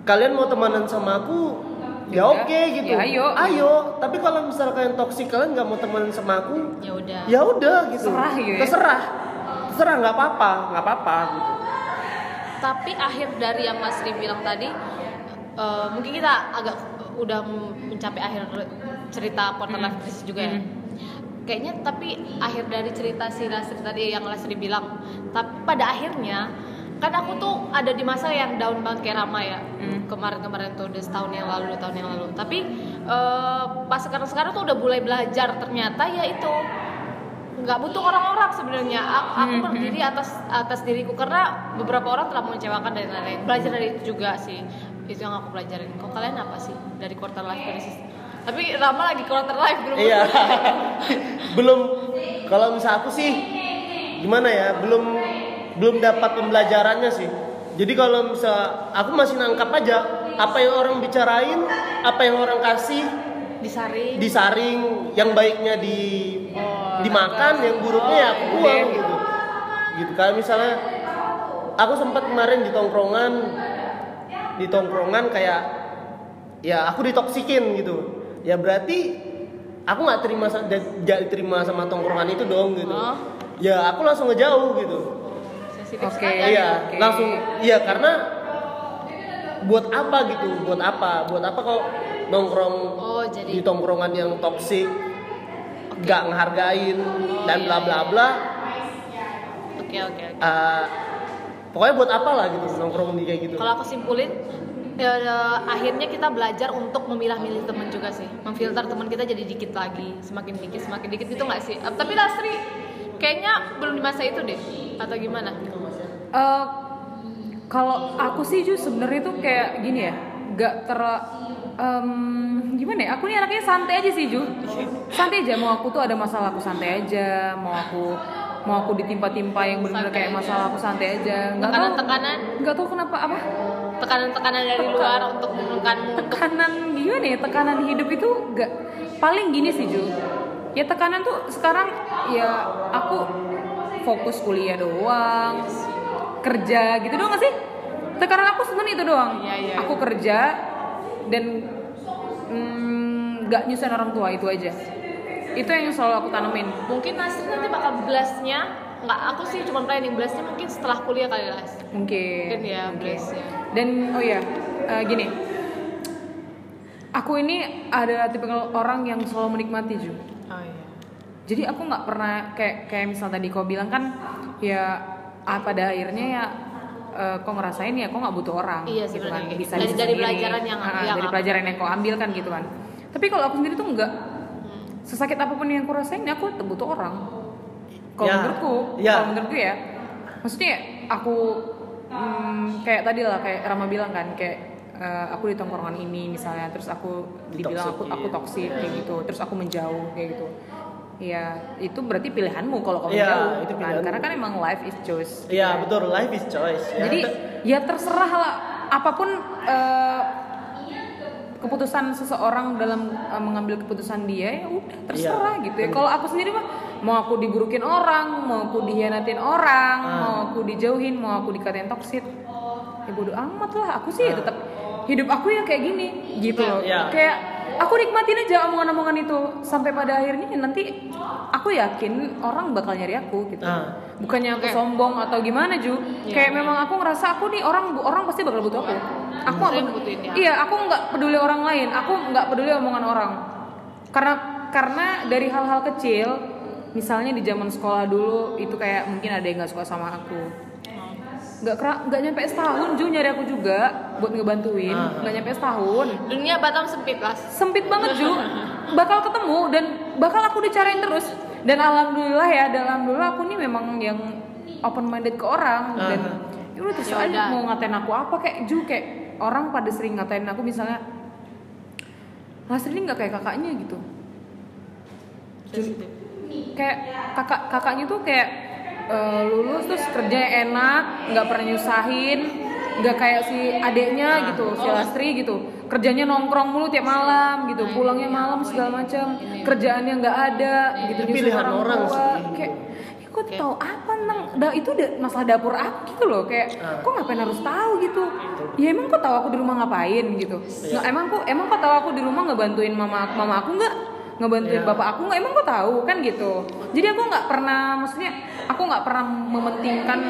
[0.04, 1.63] kalian mau temenan sama aku
[2.06, 3.26] ya Yaudah, oke gitu ya ayo.
[3.34, 7.20] ayo tapi kalau misalnya kalian toksik kalian nggak mau temenan sama aku Ya udah.
[7.24, 8.60] ya udah gitu Terserah gitu ya.
[8.60, 9.00] terserah
[9.68, 11.52] terserah nggak apa-apa nggak apa-apa gitu
[12.56, 14.72] Tapi akhir dari yang Mas Ri bilang tadi,
[15.54, 16.76] eh, mungkin kita agak
[17.14, 17.44] udah
[17.84, 18.48] mencapai akhir
[19.10, 20.58] cerita quarter life crisis juga ya.
[21.44, 24.96] Kayaknya tapi akhir dari cerita si Lasri tadi yang Lasri bilang,
[25.28, 26.48] tapi pada akhirnya
[27.04, 29.60] kan aku tuh ada di masa yang down banget kayak Rama ya.
[30.08, 32.32] Kemarin-kemarin tuh udah setahun yang lalu dua tahun yang lalu.
[32.32, 32.58] Tapi
[33.04, 35.60] eh, pas sekarang-sekarang tuh udah mulai belajar.
[35.60, 36.52] Ternyata ya itu
[37.60, 39.00] nggak butuh orang-orang sebenarnya.
[39.04, 41.12] Aku, aku berdiri atas atas diriku.
[41.12, 43.44] Karena beberapa orang telah mengecewakan dan lain-lain.
[43.44, 44.64] Belajar dari itu juga sih.
[45.04, 45.92] Itu yang aku pelajarin.
[46.00, 46.72] Kok kalian apa sih?
[46.96, 47.96] Dari quarter life crisis
[48.44, 50.20] tapi Rama lagi quarter life belum iya.
[51.56, 51.80] belum.
[52.44, 53.32] Kalau misal aku sih
[54.20, 54.68] gimana ya?
[54.84, 55.16] Belum
[55.78, 57.30] belum dapat pembelajarannya sih.
[57.74, 61.58] Jadi kalau misal aku masih nangkap aja apa yang orang bicarain
[62.06, 63.02] apa yang orang kasih
[63.58, 64.18] disaring.
[64.22, 64.80] disaring
[65.18, 65.98] yang baiknya di
[66.54, 68.94] Oh, dimakan yang buruknya ya aku buang Oke.
[68.94, 69.14] gitu.
[69.98, 70.74] Gitu kayak misalnya
[71.74, 73.32] aku sempat kemarin di tongkrongan
[74.62, 75.60] di tongkrongan kayak
[76.62, 78.22] ya aku ditoksikin gitu.
[78.46, 79.18] Ya berarti
[79.82, 82.94] aku nggak terima nggak terima sama tongkrongan itu dong gitu.
[82.94, 83.18] Oh.
[83.58, 85.23] ya aku langsung ngejauh gitu
[85.94, 86.16] sensitif Oke.
[86.18, 86.96] sekali iya oke.
[86.98, 87.28] langsung
[87.62, 88.10] iya karena
[89.64, 91.82] buat apa gitu buat apa buat apa kok
[92.28, 94.88] nongkrong oh jadi di tongkrongan yang toksik
[95.94, 96.98] nggak ngehargain
[97.46, 98.10] dan iya, bla bla iya.
[98.10, 98.28] bla
[99.80, 100.84] oke oke oke Eh,
[101.70, 104.30] pokoknya buat apa lah gitu nongkrong di kayak gitu Kalau aku simpulin,
[104.98, 109.72] ya, ya, akhirnya kita belajar untuk memilah-milih teman juga sih, memfilter teman kita jadi dikit
[109.74, 111.76] lagi, semakin dikit, semakin dikit itu nggak sih?
[111.78, 112.54] Eh, Tapi Lastri,
[113.18, 114.58] kayaknya belum di masa itu deh,
[115.00, 115.50] atau gimana?
[116.34, 116.64] Eh,
[117.66, 120.14] kalau aku sih justru sebenarnya tuh kayak gini ya,
[120.52, 121.00] nggak ter
[121.74, 122.08] em,
[122.74, 123.10] gimana ya?
[123.14, 124.42] Aku nih anaknya santai aja sih Ju,
[125.08, 125.54] santai aja.
[125.54, 128.14] Mau aku tuh ada masalah aku santai aja, mau aku
[128.64, 130.38] mau aku ditimpa-timpa yang benar-benar kayak aja.
[130.38, 131.54] masalah aku santai aja.
[131.54, 133.38] Nggak tahu, Tekanan-tekanan, nggak tahu kenapa apa
[133.94, 137.36] tekanan-tekanan dari Tekan- luar untuk menekanmu tekanan gimana ya?
[137.38, 138.70] Tekanan hidup itu nggak
[139.18, 140.02] paling gini sih Ju.
[140.74, 141.86] Ya tekanan tuh sekarang
[142.28, 142.50] ya
[142.90, 143.22] aku
[144.02, 145.64] fokus kuliah doang,
[146.44, 147.52] kerja gitu doang gak sih?
[148.20, 149.32] Tekanan aku sebenarnya itu doang.
[149.40, 149.74] Iya, iya.
[149.80, 150.38] Aku kerja
[151.32, 151.44] dan
[152.52, 154.70] mm, nyusahin orang tua itu aja.
[155.54, 156.66] Itu yang selalu aku tanemin.
[156.86, 158.60] mungkin Lastri nanti bakal blastnya
[159.04, 162.56] nggak aku sih cuma planning blastnya mungkin setelah kuliah kali Las Mungkin.
[162.56, 163.14] mungkin ya mungkin.
[163.20, 163.44] blastnya
[163.76, 164.40] Dan oh ya,
[164.88, 165.26] eh, gini.
[167.14, 170.10] Aku ini adalah tipikal orang yang selalu menikmati Ju.
[170.50, 170.82] oh iya
[171.46, 174.16] Jadi aku nggak pernah kayak kayak misal tadi kau bilang kan
[174.58, 175.13] ya
[175.44, 176.44] ah, pada akhirnya ya
[177.12, 179.46] eh, kau ngerasain ya kau nggak butuh orang Iya, gitu kan.
[179.50, 180.20] bisa Dari- bisa dari sendiri.
[180.20, 181.32] pelajaran yang- Ah, yang dari apa.
[181.32, 182.64] pelajaran yang kau ambil kan gitu kan.
[183.08, 184.12] Tapi kalau aku sendiri tuh nggak.
[185.04, 187.14] Sesakit apa pun yang aku rasain aku tetap butuh orang.
[188.14, 189.12] Kalau Ya, menurutku ya.
[189.14, 189.74] kalau menurutku ya.
[190.40, 190.74] Maksudnya
[191.06, 191.34] aku
[192.06, 194.56] hmm, kayak tadi lah kayak Rama bilang kan kayak
[194.94, 199.22] eh, aku di tongkrongan ini misalnya terus aku dibilang aku aku toksik kayak gitu.
[199.22, 200.46] Terus aku menjauh kayak gitu
[201.16, 201.44] ya
[201.78, 203.78] itu berarti pilihanmu kalau kamu Iya, jauh itu kan?
[203.80, 204.02] pilihanmu.
[204.02, 206.84] karena kan emang life is choice Iya betul, life is choice.
[206.90, 207.06] Ya.
[207.06, 207.18] jadi
[207.62, 208.52] ya terserah lah
[208.88, 209.28] apa pun
[209.64, 210.22] eh,
[211.56, 215.64] keputusan seseorang dalam eh, mengambil keputusan dia ya udah terserah Iya.
[215.64, 216.66] gitu ya kalau aku sendiri mah
[217.00, 220.18] mau aku diburukin orang mau aku dihianatin orang Ah.
[220.20, 222.24] mau aku dijauhin mau aku dikatain toksit
[223.00, 224.56] ya bodo amat lah aku sih ya tetap
[225.04, 226.06] hidup aku ya kayak gini
[226.42, 227.08] gitu loh Iya.
[227.08, 227.36] kayak
[227.80, 229.38] aku nikmatin aja omongan-omongan itu.
[229.66, 231.10] Sampai pada akhirnya nanti
[231.50, 233.64] aku yakin orang bakal nyari aku gitu.
[233.64, 234.02] Ah.
[234.14, 235.98] bukannya aku sombong atau gimana ju.
[236.30, 238.94] Kayak memang aku ngerasa aku nih orang orang pasti bakal butuh aku.
[239.44, 239.60] Aku
[239.90, 240.32] butuhin ya.
[240.38, 241.88] iya aku nggak peduli orang lain.
[241.90, 243.32] Aku nggak peduli omongan orang.
[244.14, 244.34] Karena
[244.70, 246.54] karena dari hal-hal kecil
[246.94, 250.63] misalnya di zaman sekolah dulu itu kayak mungkin ada yang nggak suka sama aku
[251.64, 253.78] nggak kera nggak nyampe setahun ju nyari aku juga
[254.20, 254.92] buat ngebantuin.
[254.92, 255.24] Ah.
[255.24, 256.06] nggak nyampe setahun.
[256.28, 258.28] Dunia Batam sempit lah sempit banget Ju.
[259.00, 259.84] Bakal ketemu dan
[260.20, 261.24] bakal aku dicarain terus.
[261.64, 264.20] Dan alhamdulillah ya dan alhamdulillah aku nih memang yang
[264.84, 265.96] open minded ke orang.
[265.96, 266.20] Dan
[266.76, 268.34] ya udah Ya aja mau ngatain aku apa.
[268.44, 269.04] Kayak Ju kayak
[269.40, 271.00] orang pada sering ngatain aku misalnya
[272.68, 273.96] Mas ini nggak kayak kakaknya gitu.
[275.72, 276.24] Sensitif
[276.74, 276.96] kayak
[277.34, 278.48] kakak kakaknya tuh kayak
[279.06, 281.02] eh, lulus terus kerja enak
[281.32, 282.40] nggak pernah nyusahin
[282.94, 285.56] nggak kayak si adeknya gitu si Lastri gitu.
[285.84, 290.76] Kerjanya nongkrong mulu tiap malam gitu pulangnya malam segala macam kerjaannya nggak ada
[291.10, 292.14] gitu pilihan orang tua.
[292.14, 292.38] sih.
[292.54, 292.72] kayak
[293.18, 296.70] ya kok tahu apa nang da, itu udah masalah dapur aku gitu loh kayak
[297.02, 298.22] kok ngapain harus tahu gitu?
[298.78, 300.24] Ya emang kok tahu aku di rumah ngapain?
[300.38, 300.56] gitu.
[300.62, 303.94] Nggak emang kok emang kok tahu aku di rumah ngebantuin mama mama aku nggak?
[304.34, 304.86] Ngebantuin Iya.
[304.86, 305.38] bapak aku nggak?
[305.42, 306.52] Emang kok tahu kan gitu.
[306.94, 308.30] Jadi aku nggak pernah maksudnya
[308.64, 310.20] aku nggak pernah mementingkan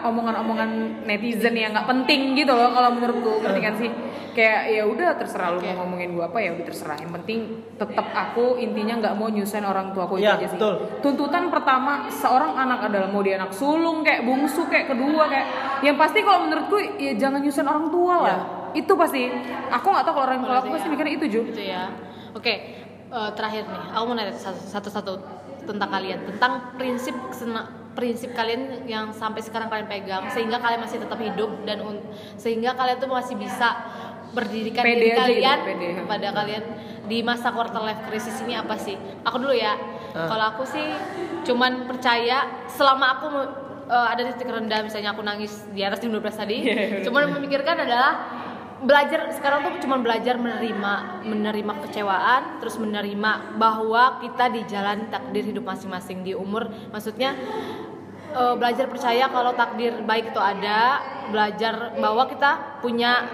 [0.00, 0.70] omongan-omongan
[1.04, 3.40] netizen yang nggak penting gitu loh kalau menurutku.
[3.40, 3.90] Ngerti kan sih?
[4.28, 6.94] Kayak ya udah terserah lu mau ngomongin gua apa ya udah terserah.
[6.96, 7.38] Yang penting
[7.74, 10.54] tetap aku intinya nggak mau nyusahin orang tua aku itu Iya, aja sih.
[10.54, 10.74] betul.
[11.00, 15.46] tuntutan pertama seorang anak adalah mau dia anak sulung kayak bungsu kayak kedua kayak
[15.80, 18.38] yang pasti kalau menurutku ya jangan nyusahin orang tua lah.
[18.70, 19.26] Itu pasti.
[19.68, 21.40] Aku nggak tahu kalau orang kalau aku pasti mikirnya itu Ju.
[21.44, 21.90] Gitu ya.
[22.30, 22.54] Oke
[23.08, 23.84] eh, terakhir nih.
[23.90, 25.12] Aku mau nanya satu- satu-satu
[25.68, 27.12] tentang kalian tentang prinsip
[27.92, 31.82] prinsip kalian yang sampai sekarang kalian pegang sehingga kalian masih tetap hidup dan
[32.38, 33.74] sehingga kalian tuh masih bisa
[34.30, 35.88] berdirikan Pede diri kalian pede.
[36.06, 36.64] pada kalian
[37.04, 39.74] di masa quarter life crisis ini apa sih aku dulu ya
[40.08, 40.24] Ah.
[40.24, 40.88] kalau aku sih
[41.44, 43.26] cuman percaya selama aku
[43.86, 46.64] eh, ada di titik rendah misalnya aku nangis di atas 12 tadi
[47.04, 48.16] cuman memikirkan adalah
[48.78, 55.42] belajar sekarang tuh cuma belajar menerima menerima kecewaan terus menerima bahwa kita di jalan takdir
[55.42, 56.70] hidup masing-masing di umur.
[56.94, 57.34] Maksudnya
[58.34, 61.02] eh, belajar percaya kalau takdir baik itu ada
[61.34, 63.26] belajar bahwa kita punya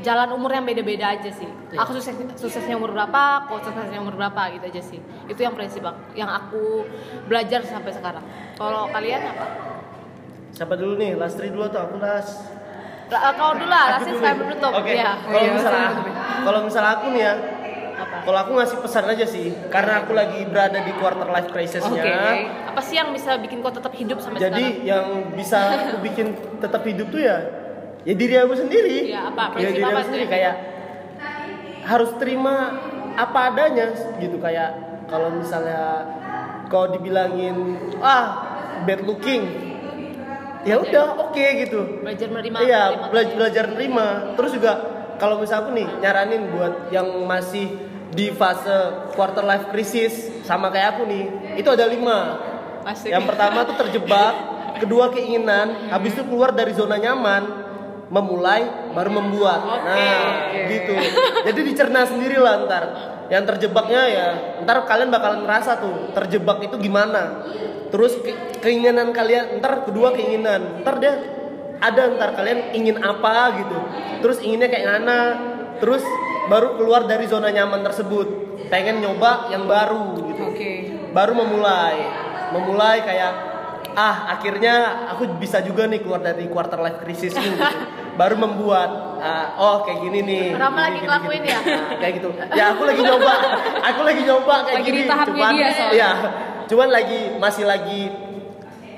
[0.00, 1.50] jalan umur yang beda-beda aja sih.
[1.76, 5.00] Aku sukses suksesnya umur berapa kau suksesnya umur berapa gitu aja sih.
[5.28, 6.86] Itu yang prinsip aku- yang aku
[7.28, 8.24] belajar sampai sekarang.
[8.56, 9.46] Kalau kalian apa?
[10.52, 11.16] Siapa dulu nih?
[11.16, 12.61] Lastri dulu atau aku las?
[13.12, 14.34] Lah, kau dulu lah saya nih.
[14.40, 14.96] menutup Oke.
[14.96, 15.88] ya Kalau iya, misalnya
[16.42, 17.34] kalau misalnya aku nih ya,
[18.24, 22.02] kalau aku ngasih pesan aja sih, karena aku lagi berada di quarter life crisisnya.
[22.02, 22.12] Oke.
[22.72, 25.06] apa sih yang bisa bikin kau tetap hidup sampai Jadi sekarang yang
[25.36, 27.36] bisa aku bikin tetap hidup tuh ya,
[28.08, 29.12] ya diri aku sendiri.
[29.12, 29.60] Iya, apa?
[29.60, 30.54] Ya diri apa aku sendiri yang kayak
[31.82, 32.54] harus terima
[33.12, 34.70] apa adanya gitu kayak
[35.10, 36.08] kalau misalnya
[36.72, 38.40] kau dibilangin ah
[38.88, 39.71] bad looking
[40.62, 41.80] ya udah oke gitu.
[42.00, 43.08] Belajar menerima iya menerima.
[43.10, 44.72] bela- belajar nerima terus juga
[45.16, 47.66] kalau misal aku nih nyaranin buat yang masih
[48.10, 48.72] di fase
[49.12, 51.24] quarter life crisis sama kayak aku nih
[51.56, 52.18] itu ada lima.
[52.82, 53.14] Asik.
[53.14, 54.34] yang pertama tuh terjebak
[54.82, 57.62] kedua keinginan habis itu keluar dari zona nyaman
[58.10, 59.60] memulai baru membuat.
[59.62, 60.20] Nah
[60.68, 60.92] gitu.
[61.46, 62.84] Jadi dicerna sendiri lah ntar
[63.30, 64.26] yang terjebaknya ya
[64.66, 67.44] ntar kalian bakalan ngerasa tuh terjebak itu gimana.
[67.92, 70.80] Terus ke- keinginan kalian ntar kedua keinginan.
[70.80, 71.14] Ntar dia
[71.82, 73.78] ada ntar kalian ingin apa gitu.
[74.24, 75.18] Terus inginnya kayak mana.
[75.82, 76.00] Terus
[76.48, 78.26] baru keluar dari zona nyaman tersebut.
[78.72, 80.42] Pengen nyoba yang baru gitu.
[80.48, 80.72] Oke.
[81.12, 82.00] Baru memulai.
[82.56, 83.51] Memulai kayak
[83.94, 84.74] ah akhirnya
[85.08, 87.64] aku bisa juga nih keluar dari quarter life crisis ini gitu.
[88.20, 91.48] baru membuat ah, oh kayak gini nih Rama lagi gini, ngelakuin gini.
[91.48, 91.58] ya?
[91.66, 93.34] Nah, kayak gitu ya aku lagi nyoba
[93.82, 95.94] aku lagi nyoba kayak Lagi di gini tahapnya cuman dia soalnya.
[95.94, 96.10] ya
[96.64, 98.00] cuman lagi masih lagi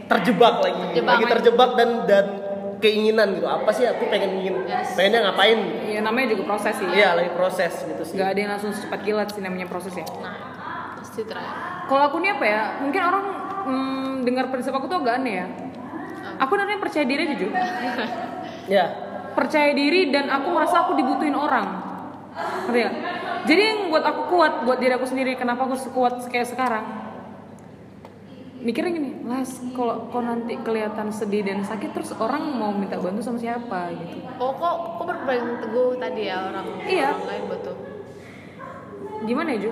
[0.05, 2.27] terjebak lagi Terjebak lagi terjebak dan dan
[2.77, 4.93] keinginan gitu apa sih aku pengen ingin Yes.
[4.93, 8.51] pengennya ngapain ya namanya juga proses sih iya lagi proses gitu sih nggak ada yang
[8.53, 10.54] langsung secepat kilat sih namanya proses ya nah
[11.23, 13.25] terakhir kalau aku nih apa ya mungkin orang
[13.69, 15.47] mm, dengar prinsip aku tuh agak aneh ya.
[16.41, 17.49] Aku namanya percaya diri aja Ju.
[18.65, 18.85] Ya.
[19.37, 21.85] Percaya diri dan aku merasa aku dibutuhin orang.
[22.67, 22.95] Ngerti gak?
[23.45, 26.83] jadi yang buat aku kuat buat diri aku sendiri kenapa aku sekuat kayak sekarang?
[28.65, 33.21] Mikirnya gini las kalau kok nanti kelihatan sedih dan sakit terus orang mau minta bantu
[33.21, 33.93] sama siapa?
[33.93, 34.25] Gitu.
[34.41, 37.13] Oh kok kok berpegang teguh tadi ya orang Iya.
[37.13, 37.77] orang lain betul
[39.25, 39.71] gimana ya Ju?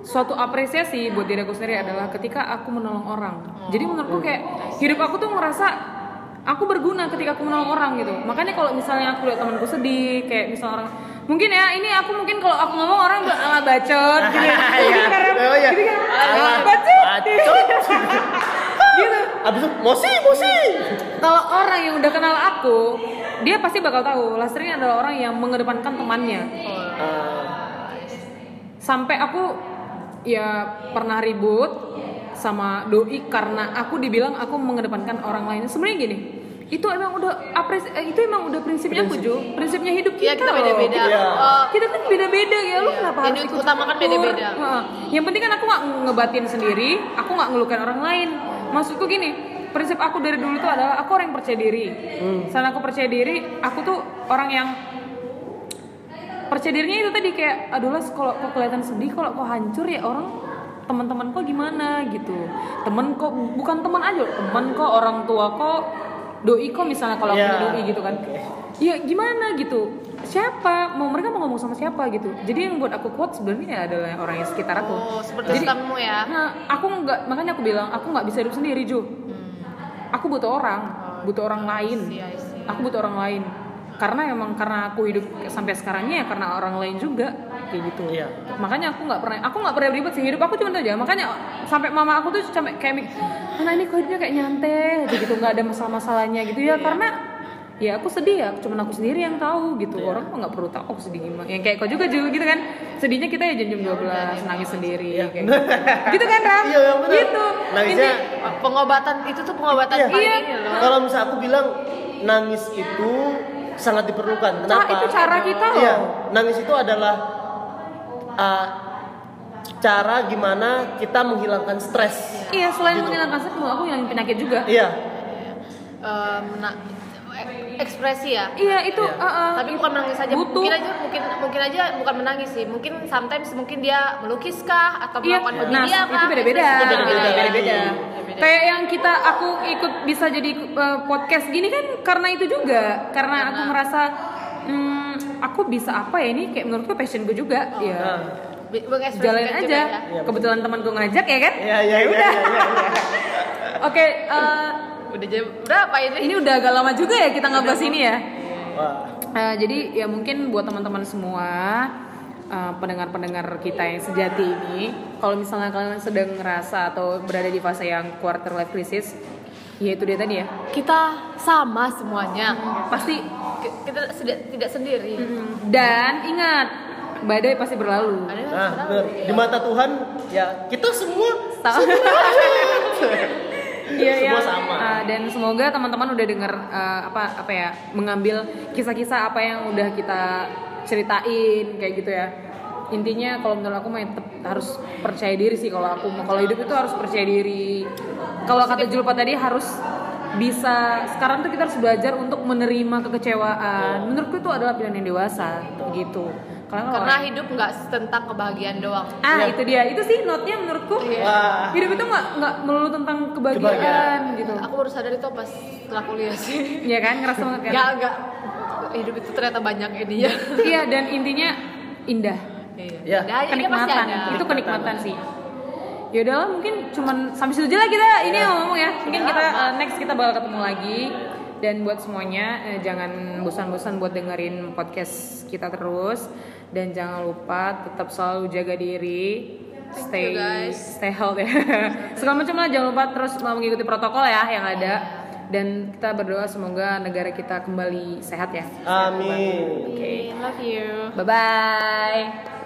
[0.00, 3.34] Suatu apresiasi buat diri aku sendiri adalah ketika aku menolong orang
[3.68, 4.42] jadi menurutku kayak
[4.78, 5.66] hidup aku tuh ngerasa
[6.44, 10.48] aku berguna ketika aku menolong orang gitu makanya kalau misalnya aku lihat temanku sedih kayak
[10.48, 10.88] misalnya orang
[11.24, 15.02] mungkin ya ini aku mungkin kalau aku ngomong orang udah ala bacot gitu ya Iya.
[15.04, 15.70] Karena- Oh, iya.
[15.70, 15.98] gitu kan.
[16.08, 17.64] Ah, bacot bacot.
[18.98, 20.54] gitu Abis itu mosi, mosi.
[21.18, 22.78] kalau orang yang udah kenal aku
[23.40, 26.40] dia pasti bakal tahu Lastri adalah orang yang mengedepankan temannya
[26.96, 27.92] Ah,
[28.78, 29.42] sampai aku
[30.22, 30.46] ya
[30.90, 31.70] pernah ribut
[32.32, 36.18] sama doi karena aku dibilang aku mengedepankan orang lain sebenarnya gini
[36.68, 40.44] itu emang udah apres eh, itu emang udah prinsipnya aku Jo prinsipnya hidup Iya kita
[40.44, 40.56] kita loh.
[40.60, 41.00] beda-beda.
[41.32, 44.04] Oh, kita kan beda-beda ya lu kenapa Yang harus ikut diutamakan campur?
[44.04, 44.46] beda-beda.
[44.52, 44.82] Heeh.
[45.08, 48.28] yang penting kan aku nggak ngebatin sendiri aku nggak ngelukain orang lain
[48.70, 49.30] maksudku gini
[49.68, 51.84] prinsip aku dari dulu itu adalah aku orang yang percaya diri
[52.46, 54.68] Selain aku percaya diri aku tuh orang yang
[56.48, 60.00] percaya dirinya itu tadi kayak aduh las kalau kok kelihatan sedih kalau kok hancur ya
[60.00, 60.26] orang
[60.84, 61.88] teman-teman kok gimana?
[62.06, 62.36] Gitu.
[62.82, 65.80] Temen kok bukan teman aja loh, temen kok orang tua kok
[66.40, 67.50] doi kok misalnya kalau aku Ya.
[67.50, 68.14] punya doi gitu kan.
[68.78, 69.52] Ya gimana?
[69.52, 69.80] Gitu.
[70.18, 70.94] Siapa?
[70.94, 72.32] Mau mereka mau ngomong sama siapa gitu.
[72.42, 74.94] Jadi yang buat aku kuat sebenarnya ya adalah orang yang sekitar aku.
[74.94, 76.18] Oh seperti Jadi- kamu ya.
[76.26, 79.04] nah aku nggak makanya aku bilang aku nggak bisa hidup sendiri Jo
[80.08, 80.80] aku butuh orang
[81.22, 81.98] butuh orang lain.
[82.00, 82.14] Hmm.
[82.14, 82.64] I see, I see.
[82.64, 83.42] aku butuh orang lain
[83.98, 87.34] karena emang karena aku hidup sampai sekarangnya ya karena orang lain juga
[87.68, 88.26] kayak gitu Iya.
[88.56, 91.24] makanya aku nggak pernah aku nggak pernah ribet sih hidup aku cuma itu aja makanya
[91.64, 93.12] sampai mama aku tuh sampai kayak mik-
[93.54, 97.08] mana ini kok hidupnya kayak nyantai gitu nggak ada masalah-masalahnya gitu ya karena
[97.76, 100.84] ya aku sedih ya cuma aku sendiri yang tahu gitu orang mah nggak perlu tahu
[100.88, 102.58] aku sedih gimana yang kayak kau juga juga gitu kan
[102.96, 105.52] sedihnya kita ya jam jam 12 nangis sendiri kayak gitu.
[106.14, 107.14] gitu kan Ram Iya, iya, benar.
[107.16, 110.06] gitu Nangisnya Inti- Pengobatan itu tuh pengobatan Iya.
[110.08, 110.34] Iya.
[110.38, 110.54] ini.
[110.76, 111.66] Kalau misalnya aku bilang
[112.20, 113.12] nangis itu
[113.78, 114.66] sangat diperlukan.
[114.66, 114.90] Kenapa?
[114.92, 115.80] itu cara kita loh.
[115.80, 115.94] Iya,
[116.30, 117.14] nangis itu adalah
[118.34, 118.66] uh,
[119.78, 122.46] cara gimana kita menghilangkan stres.
[122.50, 123.06] Iya, selain Gitu.
[123.06, 124.66] menghilangkan stres, aku yang penyakit juga.
[124.66, 124.88] Iya,
[125.98, 126.74] Em, nah,
[127.78, 128.50] ekspresi ya.
[128.52, 129.16] Iya, itu Iya.
[129.16, 130.32] uh, uh, Tapi bukan menangis saja.
[130.34, 130.58] butuh.
[130.58, 132.64] Mungkin aja mungkin mungkin aja bukan menangis sih.
[132.64, 136.26] Mungkin sometimes mungkin dia melukis kah atau Iya, melakukan hobi nah dia itu kah?
[136.28, 136.60] beda-beda.
[136.60, 137.22] Ekspresi Beda-beda.
[137.32, 137.70] beda-beda.
[137.70, 137.82] Iya.
[137.88, 138.38] Beda-beda.
[138.38, 143.36] Kayak yang kita aku ikut bisa jadi uh, podcast gini kan karena itu juga, karena
[143.48, 144.00] aku merasa
[144.64, 148.02] hmm, aku bisa apa ya ini kayak menurutku passion gue juga, Nah, ya.
[148.68, 149.00] Juga
[149.56, 149.80] aja.
[149.80, 149.98] ya.
[150.12, 151.54] Iya, Kebetulan temanku ngajak ya kan?
[151.56, 152.30] iya, iya, Ya iya, udah.
[152.30, 152.90] iya, iya, iya.
[153.88, 154.70] Oke, uh,
[155.10, 156.16] Udah jam berapa ini?
[156.22, 158.16] ini udah agak lama juga ya kita ngebahas ini ya.
[158.74, 158.94] Wah,
[159.28, 161.48] Eh, jadi ya mungkin buat teman-teman semua
[162.46, 164.88] eh, pendengar-pendengar kita yang sejati ini,
[165.18, 169.12] kalau misalnya kalian sedang ngerasa atau berada di fase yang quarter life crisis,
[169.76, 170.46] ya itu dia tadi ya.
[170.70, 171.00] Kita
[171.36, 172.56] sama semuanya.
[172.88, 173.20] Pasti
[173.58, 175.18] Ki- Kita tidak tidak sendiri.
[175.66, 176.66] dan ingat
[177.20, 178.24] badai pasti berlalu.
[178.24, 178.70] Nah,
[179.04, 179.90] di mata Tuhan
[180.28, 181.30] ya kita semua?
[183.96, 184.44] Iya Semua ya.
[184.44, 184.74] sama.
[184.76, 188.44] Ah, dan semoga teman-teman udah dengar eh, apa apa ya mengambil
[188.76, 190.20] kisah-kisah apa yang udah kita
[190.84, 192.28] ceritain kayak gitu ya.
[192.88, 194.68] Intinya kalau menurut aku tetap harus
[195.04, 197.84] percaya diri sih kalau aku mau kalau hidup itu harus percaya diri.
[198.48, 199.66] Kalau kata Julpa tadi harus
[200.40, 204.08] bisa sekarang tuh kita harus belajar untuk menerima kekecewaan.
[204.08, 206.32] Menurutku itu adalah pilihan yang dewasa gitu.
[206.68, 209.08] Karena, Karena orang- hidup nggak tentang kebahagiaan doang.
[209.18, 209.44] ah Iya.
[209.50, 211.22] itu dia itu sih note-nya menurutku Iya.
[211.22, 211.66] Wah.
[211.72, 214.20] hidup itu nggak nggak melulu tentang kebahagiaan, Kebahagiaan.
[214.36, 216.84] gitu Aku baru sadar itu pas setelah kuliah sih.
[216.84, 218.14] Iya kan ngerasa banget kan Nggak nggak
[218.90, 220.32] hidup itu ternyata banyak ini ya.
[220.62, 221.48] iya dan intinya
[222.04, 222.38] indah
[222.76, 222.98] Iya.
[223.02, 223.18] Ya.
[223.48, 224.18] Ini pasti kenikmatan ada.
[224.30, 225.16] itu kenikmatan sih
[226.08, 229.42] ya udahlah mungkin cuman sampai situ aja lah kita ini yang ngomong ya mungkin kita
[229.44, 231.00] uh, next kita bakal ketemu lagi
[231.58, 233.10] dan buat semuanya eh, jangan
[233.42, 235.14] bosan-bosan buat dengerin podcast
[235.46, 236.24] kita terus
[236.72, 239.56] dan jangan lupa tetap selalu jaga diri.
[239.88, 241.00] Stay you, guys.
[241.00, 241.48] stay healthy.
[242.20, 244.94] Segala macam lah jangan lupa terus mengikuti protokol ya yang ada.
[245.48, 248.68] Dan kita berdoa semoga negara kita kembali sehat ya.
[248.84, 249.96] Amin.
[249.96, 250.14] oke.
[250.44, 250.88] Love you.
[251.16, 252.57] bye bye